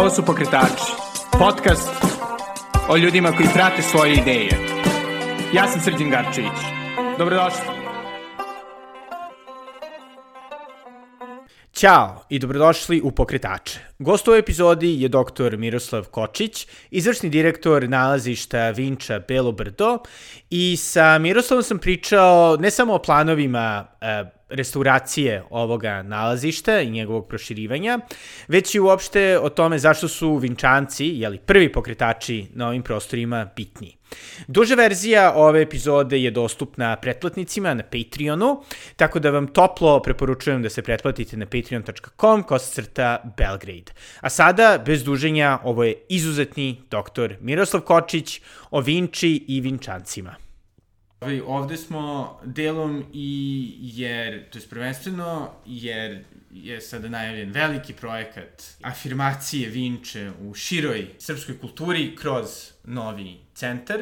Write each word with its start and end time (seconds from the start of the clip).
Ovo 0.00 0.10
su 0.10 0.24
Pokretači, 0.24 0.92
podcast 1.38 1.90
o 2.88 2.96
ljudima 2.96 3.32
koji 3.32 3.48
prate 3.54 3.82
svoje 3.82 4.12
ideje. 4.12 4.50
Ja 5.54 5.68
sam 5.68 5.80
Srđan 5.80 6.10
Garčević. 6.10 6.58
Dobrodošli. 7.18 7.60
Ćao 11.72 12.24
i 12.28 12.38
dobrodošli 12.38 13.00
u 13.04 13.10
Pokretače. 13.10 13.80
Gost 13.98 14.28
u 14.28 14.34
epizodi 14.34 15.02
je 15.02 15.08
dr. 15.08 15.56
Miroslav 15.56 16.04
Kočić, 16.04 16.66
izvršni 16.90 17.28
direktor 17.28 17.88
nalazišta 17.88 18.70
Vinča 18.70 19.20
Belo 19.28 19.52
Brdo 19.52 19.98
i 20.50 20.76
sa 20.76 21.18
Miroslavom 21.18 21.62
sam 21.62 21.78
pričao 21.78 22.56
ne 22.60 22.70
samo 22.70 22.94
o 22.94 23.02
planovima 23.02 23.86
e, 24.00 24.24
restauracije 24.50 25.42
ovoga 25.50 26.02
nalazišta 26.02 26.80
i 26.80 26.90
njegovog 26.90 27.28
proširivanja, 27.28 27.98
već 28.48 28.74
i 28.74 28.80
uopšte 28.80 29.38
o 29.38 29.48
tome 29.48 29.78
zašto 29.78 30.08
su 30.08 30.36
Vinčanci, 30.36 31.06
jeli, 31.06 31.38
prvi 31.38 31.72
pokretači 31.72 32.46
na 32.54 32.68
ovim 32.68 32.82
prostorima 32.82 33.50
bitni. 33.56 33.96
Duža 34.48 34.74
verzija 34.74 35.32
ove 35.36 35.62
epizode 35.62 36.18
je 36.18 36.30
dostupna 36.30 36.96
pretplatnicima 36.96 37.74
na 37.74 37.82
Patreonu, 37.82 38.62
tako 38.96 39.18
da 39.18 39.30
vam 39.30 39.46
toplo 39.46 40.02
preporučujem 40.02 40.62
da 40.62 40.70
se 40.70 40.82
pretplatite 40.82 41.36
na 41.36 41.46
patreon.com 41.46 42.42
kosacrta 42.42 43.22
Belgrade. 43.36 43.92
A 44.20 44.30
sada, 44.30 44.82
bez 44.86 45.04
duženja, 45.04 45.58
ovo 45.64 45.84
je 45.84 45.94
izuzetni 46.08 46.82
doktor 46.90 47.36
Miroslav 47.40 47.82
Kočić 47.82 48.40
o 48.70 48.80
Vinči 48.80 49.44
i 49.48 49.60
Vinčancima. 49.60 50.49
Ovaj, 51.20 51.40
ovde 51.46 51.76
smo 51.76 52.38
delom 52.44 53.04
i 53.12 53.78
jer, 53.82 54.50
to 54.50 54.58
je 54.58 54.68
prvenstveno, 54.70 55.50
jer 55.66 56.24
je 56.50 56.80
sada 56.80 57.08
najavljen 57.08 57.50
veliki 57.50 57.92
projekat 57.92 58.62
afirmacije 58.82 59.68
Vinče 59.68 60.30
u 60.40 60.54
široj 60.54 61.08
srpskoj 61.18 61.58
kulturi 61.58 62.16
kroz 62.16 62.48
novi 62.84 63.38
centar. 63.54 64.00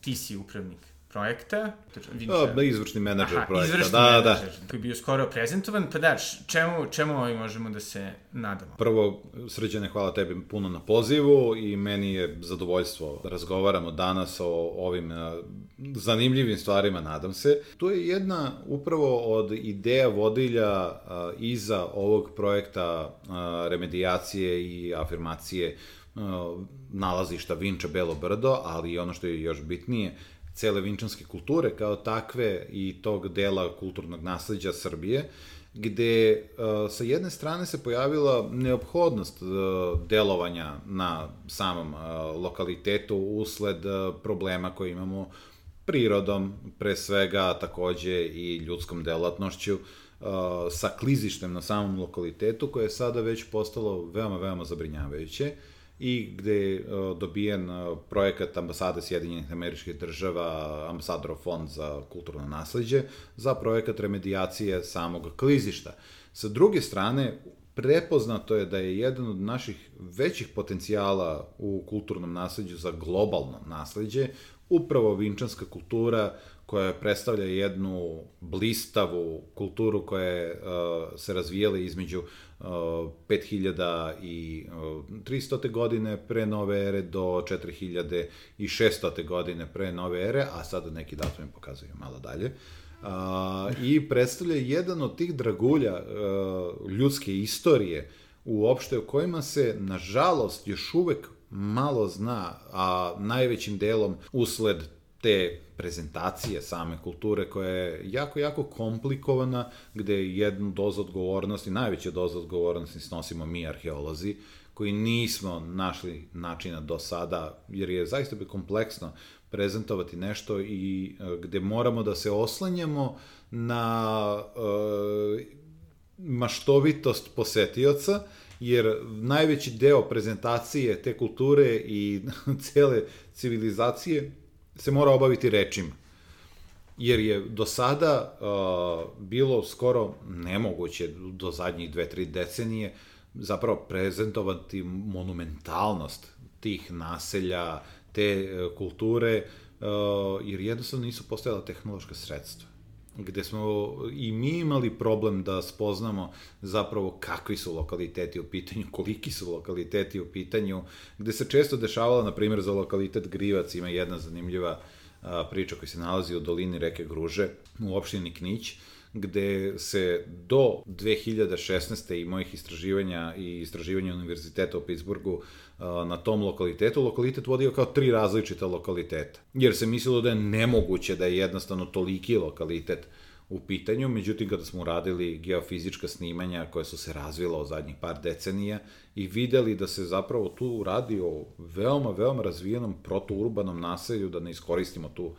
Ti 0.00 0.16
si 0.16 0.36
upravnik 0.36 0.89
projekta. 1.12 1.72
Vinča... 2.12 2.46
Da, 2.54 2.62
izvršni 2.62 3.00
menadžer 3.00 3.38
Aha, 3.38 3.46
projekta, 3.46 3.68
izvršni 3.68 3.92
da, 3.92 3.98
da. 3.98 4.10
menadžer, 4.10 4.48
da. 4.60 4.68
koji 4.68 4.78
je 4.78 4.82
bio 4.82 4.94
skoro 4.94 5.30
prezentovan. 5.30 5.86
Pa 5.92 5.98
da, 5.98 6.16
čemu, 6.46 6.86
čemu 6.90 7.16
ovaj 7.16 7.34
možemo 7.34 7.70
da 7.70 7.80
se 7.80 8.12
nadamo? 8.32 8.74
Prvo, 8.78 9.22
srđane, 9.48 9.88
hvala 9.88 10.14
tebi 10.14 10.40
puno 10.48 10.68
na 10.68 10.80
pozivu 10.80 11.56
i 11.56 11.76
meni 11.76 12.14
je 12.14 12.38
zadovoljstvo 12.40 13.20
da 13.22 13.28
razgovaramo 13.28 13.90
danas 13.90 14.40
o 14.40 14.72
ovim 14.76 15.12
zanimljivim 15.94 16.58
stvarima, 16.58 17.00
nadam 17.00 17.34
se. 17.34 17.62
To 17.76 17.90
je 17.90 18.08
jedna 18.08 18.52
upravo 18.66 19.36
od 19.36 19.52
ideja 19.52 20.08
vodilja 20.08 20.92
iza 21.38 21.86
ovog 21.94 22.30
projekta 22.36 23.14
remedijacije 23.68 24.64
i 24.64 24.94
afirmacije 24.94 25.76
nalazišta 26.92 27.54
Vinča 27.54 27.88
Belo 27.88 28.14
Brdo, 28.14 28.58
ali 28.64 28.98
ono 28.98 29.12
što 29.12 29.26
je 29.26 29.42
još 29.42 29.62
bitnije, 29.62 30.16
cele 30.54 30.80
vinčanske 30.80 31.24
kulture 31.24 31.76
kao 31.76 31.96
takve 31.96 32.66
i 32.70 33.02
tog 33.02 33.28
dela 33.28 33.76
kulturnog 33.76 34.22
nasledđa 34.22 34.72
Srbije, 34.72 35.30
gde 35.74 36.42
uh, 36.58 36.90
sa 36.90 37.04
jedne 37.04 37.30
strane 37.30 37.66
se 37.66 37.82
pojavila 37.82 38.48
neophodnost 38.52 39.42
uh, 39.42 39.48
delovanja 40.08 40.74
na 40.86 41.28
samom 41.46 41.94
uh, 41.94 42.00
lokalitetu 42.42 43.16
usled 43.16 43.84
uh, 43.84 44.14
problema 44.22 44.74
koje 44.74 44.90
imamo 44.90 45.30
prirodom, 45.84 46.52
pre 46.78 46.96
svega 46.96 47.58
takođe 47.58 48.24
i 48.24 48.56
ljudskom 48.56 49.04
delatnošću, 49.04 49.74
uh, 49.74 50.28
sa 50.70 50.88
klizištem 51.00 51.52
na 51.52 51.62
samom 51.62 52.00
lokalitetu, 52.00 52.66
koje 52.66 52.84
je 52.84 52.90
sada 52.90 53.20
već 53.20 53.44
postalo 53.50 54.10
veoma, 54.14 54.36
veoma 54.36 54.64
zabrinjavajuće 54.64 55.52
i 56.00 56.34
gde 56.36 56.54
je 56.54 56.84
dobijen 57.18 57.70
uh, 57.70 57.98
projekat 58.10 58.56
ambasade 58.56 59.02
Sjedinjenih 59.02 59.52
američkih 59.52 59.98
država, 59.98 60.86
ambasadorov 60.90 61.36
fond 61.36 61.68
za 61.68 62.02
kulturno 62.08 62.46
nasledđe, 62.48 63.02
za 63.36 63.54
projekat 63.54 64.00
remedijacije 64.00 64.84
samog 64.84 65.28
klizišta. 65.36 65.94
Sa 66.32 66.48
druge 66.48 66.80
strane, 66.80 67.38
prepoznato 67.74 68.56
je 68.56 68.66
da 68.66 68.78
je 68.78 68.98
jedan 68.98 69.26
od 69.26 69.40
naših 69.40 69.90
većih 69.98 70.48
potencijala 70.48 71.48
u 71.58 71.84
kulturnom 71.86 72.32
nasledđu 72.32 72.76
za 72.76 72.90
globalno 72.90 73.60
nasledđe 73.66 74.28
upravo 74.68 75.14
vinčanska 75.14 75.64
kultura 75.64 76.38
koja 76.70 76.92
predstavlja 76.92 77.44
jednu 77.44 78.22
blistavu 78.40 79.42
kulturu 79.54 80.06
koja 80.06 80.24
je 80.24 80.52
uh, 80.52 80.60
se 81.20 81.32
razvijala 81.32 81.78
između 81.78 82.18
uh, 82.18 82.66
5000 83.28 84.12
i 84.22 84.66
uh, 84.68 84.72
300. 85.24 85.70
godine 85.70 86.16
pre 86.28 86.46
nove 86.46 86.84
ere 86.88 87.02
do 87.02 87.44
4600. 88.58 89.26
godine 89.26 89.66
pre 89.72 89.92
nove 89.92 90.22
ere, 90.22 90.46
a 90.52 90.64
sada 90.64 90.90
neki 90.90 91.16
datumi 91.16 91.48
pokazuju 91.54 91.90
malo 92.00 92.18
dalje. 92.18 92.52
Uh, 93.02 93.08
I 93.84 94.08
predstavlja 94.08 94.56
jedan 94.56 95.02
od 95.02 95.16
tih 95.16 95.34
dragulja 95.34 95.94
uh, 95.94 96.90
ljudske 96.90 97.38
istorije 97.38 98.10
uopšte 98.44 98.98
o 98.98 99.02
kojima 99.02 99.42
se, 99.42 99.76
nažalost, 99.78 100.68
još 100.68 100.94
uvek 100.94 101.28
malo 101.50 102.08
zna, 102.08 102.54
a 102.72 103.14
najvećim 103.18 103.78
delom 103.78 104.16
usled 104.32 104.99
te 105.20 105.60
prezentacije 105.76 106.62
same 106.62 106.98
kulture 107.02 107.50
koja 107.50 107.68
je 107.68 108.00
jako, 108.04 108.38
jako 108.38 108.62
komplikovana, 108.62 109.70
gde 109.94 110.26
jednu 110.26 110.70
dozu 110.70 111.00
odgovornosti, 111.00 111.70
najveća 111.70 112.10
doza 112.10 112.38
odgovornosti 112.38 113.00
snosimo 113.00 113.46
mi 113.46 113.66
arheolozi, 113.66 114.36
koji 114.74 114.92
nismo 114.92 115.60
našli 115.60 116.28
načina 116.32 116.80
do 116.80 116.98
sada, 116.98 117.64
jer 117.68 117.90
je 117.90 118.06
zaista 118.06 118.36
bi 118.36 118.44
kompleksno 118.44 119.12
prezentovati 119.50 120.16
nešto 120.16 120.60
i 120.60 121.16
e, 121.20 121.36
gde 121.42 121.60
moramo 121.60 122.02
da 122.02 122.14
se 122.14 122.30
oslanjamo 122.30 123.18
na 123.50 124.42
e, 124.56 125.44
maštovitost 126.18 127.30
posetioca, 127.36 128.22
jer 128.60 128.96
najveći 129.06 129.70
deo 129.70 130.02
prezentacije 130.02 131.02
te 131.02 131.16
kulture 131.16 131.76
i 131.76 132.20
cele 132.72 133.02
civilizacije 133.34 134.39
se 134.80 134.90
mora 134.90 135.10
obaviti 135.10 135.50
rečima. 135.50 135.92
Jer 136.98 137.20
je 137.20 137.40
do 137.40 137.66
sada 137.66 138.38
uh, 138.40 139.22
bilo 139.22 139.62
skoro 139.62 140.14
nemoguće 140.28 141.08
do 141.32 141.50
zadnjih 141.50 141.90
dve, 141.90 142.08
tri 142.08 142.26
decenije 142.26 142.94
zapravo 143.34 143.76
prezentovati 143.76 144.82
monumentalnost 144.82 146.26
tih 146.60 146.92
naselja, 146.92 147.80
te 148.12 148.48
uh, 148.52 148.78
kulture, 148.78 149.44
uh, 149.80 149.86
jer 150.44 150.60
jednostavno 150.60 151.06
nisu 151.06 151.28
postojala 151.28 151.64
tehnološka 151.64 152.14
sredstva 152.14 152.69
gde 153.16 153.44
smo 153.44 153.94
i 154.12 154.32
mi 154.32 154.58
imali 154.58 154.90
problem 154.98 155.42
da 155.42 155.62
spoznamo 155.62 156.32
zapravo 156.62 157.16
kakvi 157.20 157.56
su 157.56 157.74
lokaliteti 157.74 158.40
u 158.40 158.44
pitanju, 158.44 158.86
koliki 158.96 159.30
su 159.30 159.52
lokaliteti 159.52 160.20
u 160.20 160.26
pitanju, 160.26 160.82
gde 161.18 161.32
se 161.32 161.48
često 161.48 161.76
dešavalo, 161.76 162.22
na 162.22 162.34
primjer, 162.34 162.60
za 162.60 162.72
lokalitet 162.72 163.28
Grivac 163.28 163.74
ima 163.74 163.88
jedna 163.88 164.18
zanimljiva 164.18 164.80
priča 165.50 165.76
koja 165.76 165.88
se 165.88 165.98
nalazi 165.98 166.36
u 166.36 166.40
dolini 166.40 166.78
reke 166.78 167.04
Gruže 167.04 167.48
u 167.80 167.96
opštini 167.96 168.34
Knić, 168.34 168.74
gde 169.12 169.78
se 169.78 170.24
do 170.26 170.82
2016. 170.86 172.20
i 172.20 172.24
mojih 172.24 172.54
istraživanja 172.54 173.34
i 173.36 173.60
istraživanja 173.60 174.14
univerziteta 174.14 174.78
u 174.78 174.80
Pittsburghu 174.80 175.42
na 176.06 176.16
tom 176.16 176.42
lokalitetu, 176.42 177.02
lokalitet 177.02 177.46
vodio 177.46 177.72
kao 177.72 177.84
tri 177.84 178.10
različita 178.10 178.66
lokaliteta. 178.66 179.40
Jer 179.54 179.76
se 179.76 179.86
mislilo 179.86 180.20
da 180.20 180.28
je 180.28 180.34
nemoguće 180.34 181.16
da 181.16 181.26
je 181.26 181.36
jednostavno 181.36 181.84
toliki 181.84 182.36
lokalitet 182.36 183.08
u 183.48 183.60
pitanju, 183.60 184.08
međutim 184.08 184.48
kada 184.48 184.64
smo 184.64 184.80
uradili 184.80 185.38
geofizička 185.38 186.08
snimanja 186.08 186.66
koja 186.70 186.84
su 186.84 186.98
se 186.98 187.12
razvila 187.12 187.58
o 187.58 187.64
zadnjih 187.64 187.96
par 188.00 188.20
decenija 188.22 188.78
i 189.14 189.26
videli 189.26 189.74
da 189.74 189.86
se 189.86 190.04
zapravo 190.04 190.48
tu 190.48 190.82
radi 190.82 191.20
o 191.20 191.46
veoma, 191.58 192.10
veoma 192.10 192.42
razvijenom 192.42 192.94
protourbanom 193.02 193.80
naselju, 193.80 194.28
da 194.28 194.40
ne 194.40 194.50
iskoristimo 194.50 195.08
tu 195.08 195.24
uh, 195.24 195.36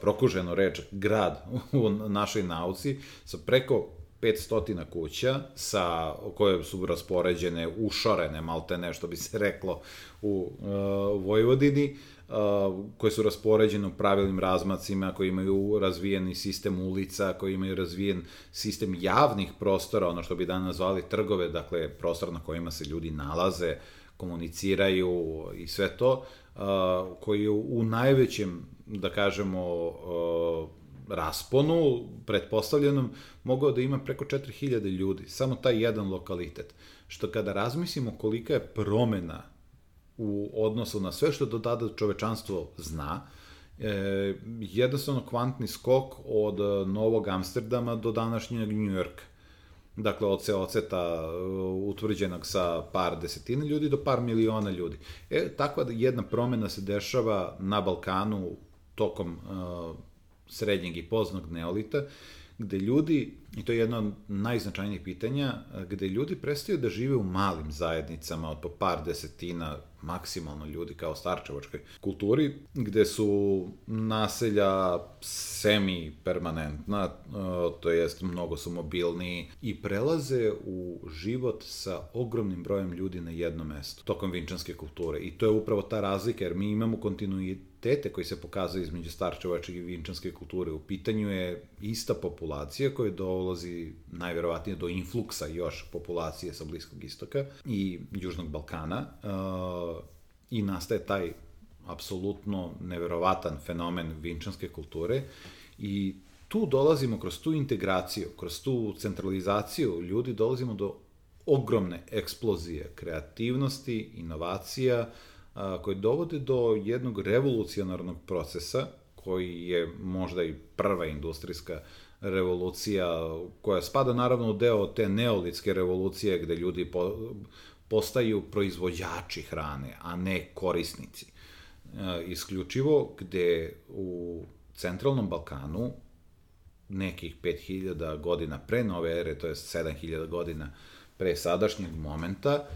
prokuženu 0.00 0.54
reč 0.54 0.80
grad 0.90 1.44
u 1.72 1.90
našoj 1.90 2.42
nauci, 2.42 2.98
sa 3.24 3.38
preko 3.46 3.88
500 4.22 4.84
kuća 4.90 5.40
sa 5.54 6.14
koje 6.36 6.64
su 6.64 6.86
raspoređene 6.86 7.68
ušorene 7.68 8.40
malte 8.40 8.78
ne 8.78 8.94
što 8.94 9.06
bi 9.06 9.16
se 9.16 9.38
reklo 9.38 9.80
u 10.22 10.52
uh, 10.58 10.66
Vojvodini 11.24 11.96
uh, 12.28 12.34
koje 12.98 13.10
su 13.10 13.22
raspoređene 13.22 13.86
u 13.86 13.92
pravilnim 13.98 14.38
razmacima 14.38 15.14
koji 15.14 15.28
imaju 15.28 15.78
razvijeni 15.80 16.34
sistem 16.34 16.80
ulica 16.80 17.32
koji 17.32 17.54
imaju 17.54 17.74
razvijen 17.74 18.22
sistem 18.52 18.96
javnih 19.00 19.50
prostora 19.58 20.08
ono 20.08 20.22
što 20.22 20.34
bi 20.36 20.46
danas 20.46 20.76
zvali 20.76 21.02
trgove 21.08 21.48
dakle 21.48 21.88
prostor 21.88 22.32
na 22.32 22.40
kojima 22.40 22.70
se 22.70 22.84
ljudi 22.84 23.10
nalaze 23.10 23.76
komuniciraju 24.16 25.44
i 25.54 25.66
sve 25.66 25.96
to 25.96 26.24
uh, 26.54 26.62
koji 27.20 27.48
u 27.48 27.82
najvećem 27.82 28.75
da 28.86 29.10
kažemo 29.10 29.92
rasponu, 31.08 32.00
pretpostavljenom, 32.26 33.10
mogao 33.44 33.72
da 33.72 33.80
ima 33.80 33.98
preko 33.98 34.24
4000 34.24 34.96
ljudi, 34.96 35.28
samo 35.28 35.54
taj 35.54 35.82
jedan 35.82 36.10
lokalitet. 36.10 36.74
Što 37.08 37.30
kada 37.30 37.52
razmislimo 37.52 38.18
kolika 38.18 38.52
je 38.52 38.66
promena 38.66 39.42
u 40.16 40.50
odnosu 40.54 41.00
na 41.00 41.12
sve 41.12 41.32
što 41.32 41.46
do 41.46 41.58
tada 41.58 41.88
čovečanstvo 41.96 42.68
zna, 42.76 43.26
e, 43.78 44.34
jednostavno 44.60 45.26
kvantni 45.26 45.66
skok 45.66 46.14
od 46.24 46.88
Novog 46.88 47.28
Amsterdama 47.28 47.96
do 47.96 48.12
današnjeg 48.12 48.72
Njujorka. 48.72 49.22
Dakle, 49.96 50.28
od 50.28 50.44
seoceta 50.44 51.28
uh, 51.28 51.88
utvrđenog 51.88 52.46
sa 52.46 52.82
par 52.92 53.20
desetina 53.20 53.64
ljudi 53.64 53.88
do 53.88 54.04
par 54.04 54.20
miliona 54.20 54.70
ljudi. 54.70 54.98
E, 55.30 55.48
takva 55.56 55.86
jedna 55.88 56.22
promena 56.22 56.68
se 56.68 56.80
dešava 56.80 57.56
na 57.60 57.80
Balkanu 57.80 58.56
tokom 58.96 59.36
srednjeg 60.48 60.96
i 60.96 61.08
poznog 61.08 61.52
neolita, 61.52 62.02
gde 62.58 62.78
ljudi, 62.78 63.34
i 63.56 63.64
to 63.64 63.72
je 63.72 63.78
jedno 63.78 63.98
od 63.98 64.12
najznačajnijih 64.28 65.00
pitanja, 65.00 65.52
gde 65.88 66.08
ljudi 66.08 66.36
prestaju 66.36 66.78
da 66.78 66.88
žive 66.88 67.16
u 67.16 67.22
malim 67.22 67.72
zajednicama 67.72 68.50
od 68.50 68.60
po 68.60 68.68
par 68.68 69.04
desetina, 69.04 69.76
maksimalno 70.02 70.66
ljudi 70.66 70.94
kao 70.94 71.14
starčevačkoj 71.14 71.80
kulturi, 72.00 72.54
gde 72.74 73.04
su 73.04 73.68
naselja 73.86 74.98
semi-permanentna, 75.20 77.08
to 77.80 77.90
jest 77.90 78.22
mnogo 78.22 78.56
su 78.56 78.70
mobilniji 78.70 79.46
i 79.62 79.82
prelaze 79.82 80.52
u 80.64 81.00
život 81.10 81.64
sa 81.66 82.08
ogromnim 82.12 82.62
brojem 82.62 82.92
ljudi 82.92 83.20
na 83.20 83.30
jedno 83.30 83.64
mesto, 83.64 84.02
tokom 84.04 84.30
vinčanske 84.30 84.74
kulture. 84.74 85.18
I 85.18 85.30
to 85.30 85.46
je 85.46 85.50
upravo 85.50 85.82
ta 85.82 86.00
razlika, 86.00 86.44
jer 86.44 86.54
mi 86.54 86.70
imamo 86.70 86.96
kontinuitet 86.96 87.76
identitete 87.86 88.12
koji 88.12 88.24
se 88.24 88.40
pokazaju 88.40 88.82
između 88.82 89.10
starčevačke 89.10 89.72
i 89.72 89.80
vinčanske 89.80 90.32
kulture. 90.32 90.70
U 90.70 90.78
pitanju 90.78 91.30
je 91.30 91.62
ista 91.80 92.14
populacija 92.14 92.94
koja 92.94 93.10
dolazi 93.46 93.92
najverovatnije 94.12 94.76
do 94.76 94.88
influksa 94.88 95.46
još 95.46 95.86
populacije 95.92 96.54
sa 96.54 96.64
Bliskog 96.64 97.04
istoka 97.04 97.44
i 97.64 98.00
Južnog 98.12 98.48
Balkana 98.48 99.06
uh, 99.06 100.02
i 100.50 100.62
nastaje 100.62 101.06
taj 101.06 101.32
apsolutno 101.86 102.70
neverovatan 102.80 103.58
fenomen 103.66 104.14
vinčanske 104.20 104.68
kulture 104.68 105.22
i 105.78 106.14
tu 106.48 106.66
dolazimo 106.66 107.20
kroz 107.20 107.40
tu 107.40 107.52
integraciju, 107.52 108.28
kroz 108.38 108.62
tu 108.62 108.94
centralizaciju 108.98 110.02
ljudi 110.02 110.32
dolazimo 110.32 110.74
do 110.74 110.94
ogromne 111.46 112.02
eksplozije 112.10 112.92
kreativnosti, 112.94 114.10
inovacija, 114.14 115.00
uh, 115.54 115.60
koje 115.82 115.94
dovode 115.94 116.38
do 116.38 116.80
jednog 116.84 117.20
revolucionarnog 117.20 118.16
procesa, 118.26 118.86
koji 119.14 119.68
je 119.68 119.88
možda 120.02 120.42
i 120.42 120.54
prva 120.76 121.06
industrijska 121.06 121.82
revolucija, 122.20 123.06
koja 123.62 123.82
spada 123.82 124.12
naravno 124.12 124.50
u 124.50 124.52
deo 124.52 124.86
te 124.86 125.08
neolitske 125.08 125.72
revolucije, 125.72 126.38
gde 126.38 126.56
ljudi 126.56 126.84
po, 126.84 127.16
postaju 127.88 128.42
proizvođači 128.50 129.42
hrane, 129.42 129.96
a 130.02 130.16
ne 130.16 130.50
korisnici. 130.54 131.26
E, 131.26 132.24
isključivo 132.26 133.16
gde 133.18 133.72
u 133.88 134.42
centralnom 134.74 135.28
Balkanu 135.28 135.92
nekih 136.88 137.36
5000 137.42 138.20
godina 138.20 138.58
pre 138.58 138.84
nove 138.84 139.20
ere, 139.20 139.38
to 139.38 139.46
je 139.46 139.54
7000 139.54 140.26
godina 140.26 140.72
pre 141.16 141.36
sadašnjeg 141.36 141.96
momenta, 141.96 142.68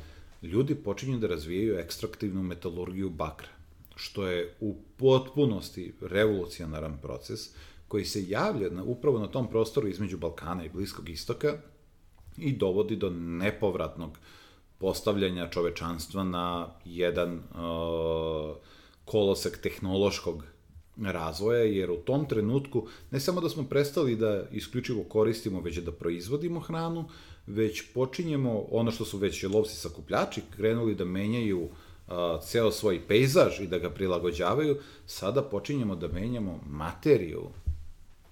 ljudi 0.42 0.74
počinju 0.74 1.18
da 1.18 1.26
razvijaju 1.26 1.78
ekstraktivnu 1.78 2.42
metalurgiju 2.42 3.10
bakra, 3.10 3.48
što 3.96 4.26
je 4.26 4.54
u 4.60 4.76
potpunosti 4.96 5.94
revolucionaran 6.00 6.98
proces 7.02 7.50
koji 7.90 8.04
se 8.04 8.24
javlja 8.28 8.70
na, 8.70 8.82
upravo 8.84 9.18
na 9.18 9.26
tom 9.26 9.48
prostoru 9.50 9.88
između 9.88 10.18
Balkana 10.18 10.64
i 10.64 10.68
Bliskog 10.68 11.08
istoka 11.08 11.56
i 12.36 12.52
dovodi 12.52 12.96
do 12.96 13.10
nepovratnog 13.10 14.18
postavljanja 14.78 15.48
čovečanstva 15.50 16.24
na 16.24 16.68
jedan 16.84 17.34
uh, 17.34 18.56
kolosek 19.04 19.58
tehnološkog 19.62 20.44
razvoja, 21.02 21.64
jer 21.64 21.90
u 21.90 21.96
tom 21.96 22.28
trenutku 22.28 22.86
ne 23.10 23.20
samo 23.20 23.40
da 23.40 23.48
smo 23.48 23.64
prestali 23.64 24.16
da 24.16 24.44
isključivo 24.52 25.02
koristimo, 25.02 25.60
već 25.60 25.78
da 25.78 25.92
proizvodimo 25.92 26.60
hranu, 26.60 27.04
već 27.46 27.82
počinjemo, 27.94 28.66
ono 28.70 28.90
što 28.90 29.04
su 29.04 29.18
već 29.18 29.42
lovci 29.42 29.76
sakupljači 29.76 30.42
krenuli 30.56 30.94
da 30.94 31.04
menjaju 31.04 31.68
a, 32.08 32.38
ceo 32.42 32.70
svoj 32.70 33.00
pejzaž 33.08 33.60
i 33.60 33.66
da 33.66 33.78
ga 33.78 33.90
prilagođavaju, 33.90 34.78
sada 35.06 35.42
počinjemo 35.42 35.96
da 35.96 36.08
menjamo 36.08 36.60
materiju 36.68 37.48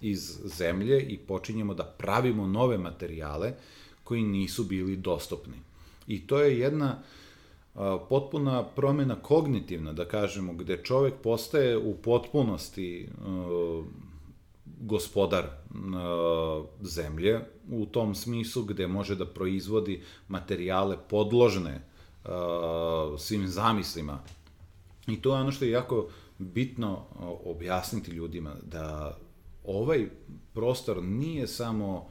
iz 0.00 0.41
zemlje 0.59 1.03
i 1.03 1.19
počinjemo 1.19 1.75
da 1.75 1.85
pravimo 1.85 2.47
nove 2.47 2.79
materijale 2.79 3.53
koji 4.05 4.23
nisu 4.23 4.65
bili 4.65 4.97
dostupni. 4.97 5.56
I 6.06 6.27
to 6.27 6.41
je 6.41 6.59
jedna 6.59 6.99
a, 7.75 7.99
potpuna 8.09 8.65
promena 8.65 9.17
kognitivna, 9.23 9.93
da 9.93 10.05
kažemo, 10.05 10.53
gde 10.53 10.77
čovek 10.85 11.15
postaje 11.23 11.79
u 11.79 11.95
potpunosti 11.95 13.09
a, 13.27 13.83
gospodar 14.81 15.45
uh, 15.45 16.67
zemlje 16.81 17.41
u 17.71 17.87
tom 17.87 18.15
smislu 18.15 18.62
gde 18.62 18.87
može 18.87 19.15
da 19.15 19.27
proizvodi 19.27 20.03
materijale 20.29 20.97
podložne 21.09 21.81
uh, 22.25 22.31
svim 23.19 23.49
zamislima. 23.49 24.21
I 25.06 25.23
to 25.23 25.35
je 25.35 25.41
ono 25.41 25.53
što 25.53 25.65
je 25.65 25.71
jako 25.71 26.09
bitno 26.39 27.05
objasniti 27.45 28.11
ljudima 28.11 28.55
da 28.62 29.17
ovaj 29.69 30.09
prostor 30.55 31.03
nije 31.03 31.47
samo 31.47 32.09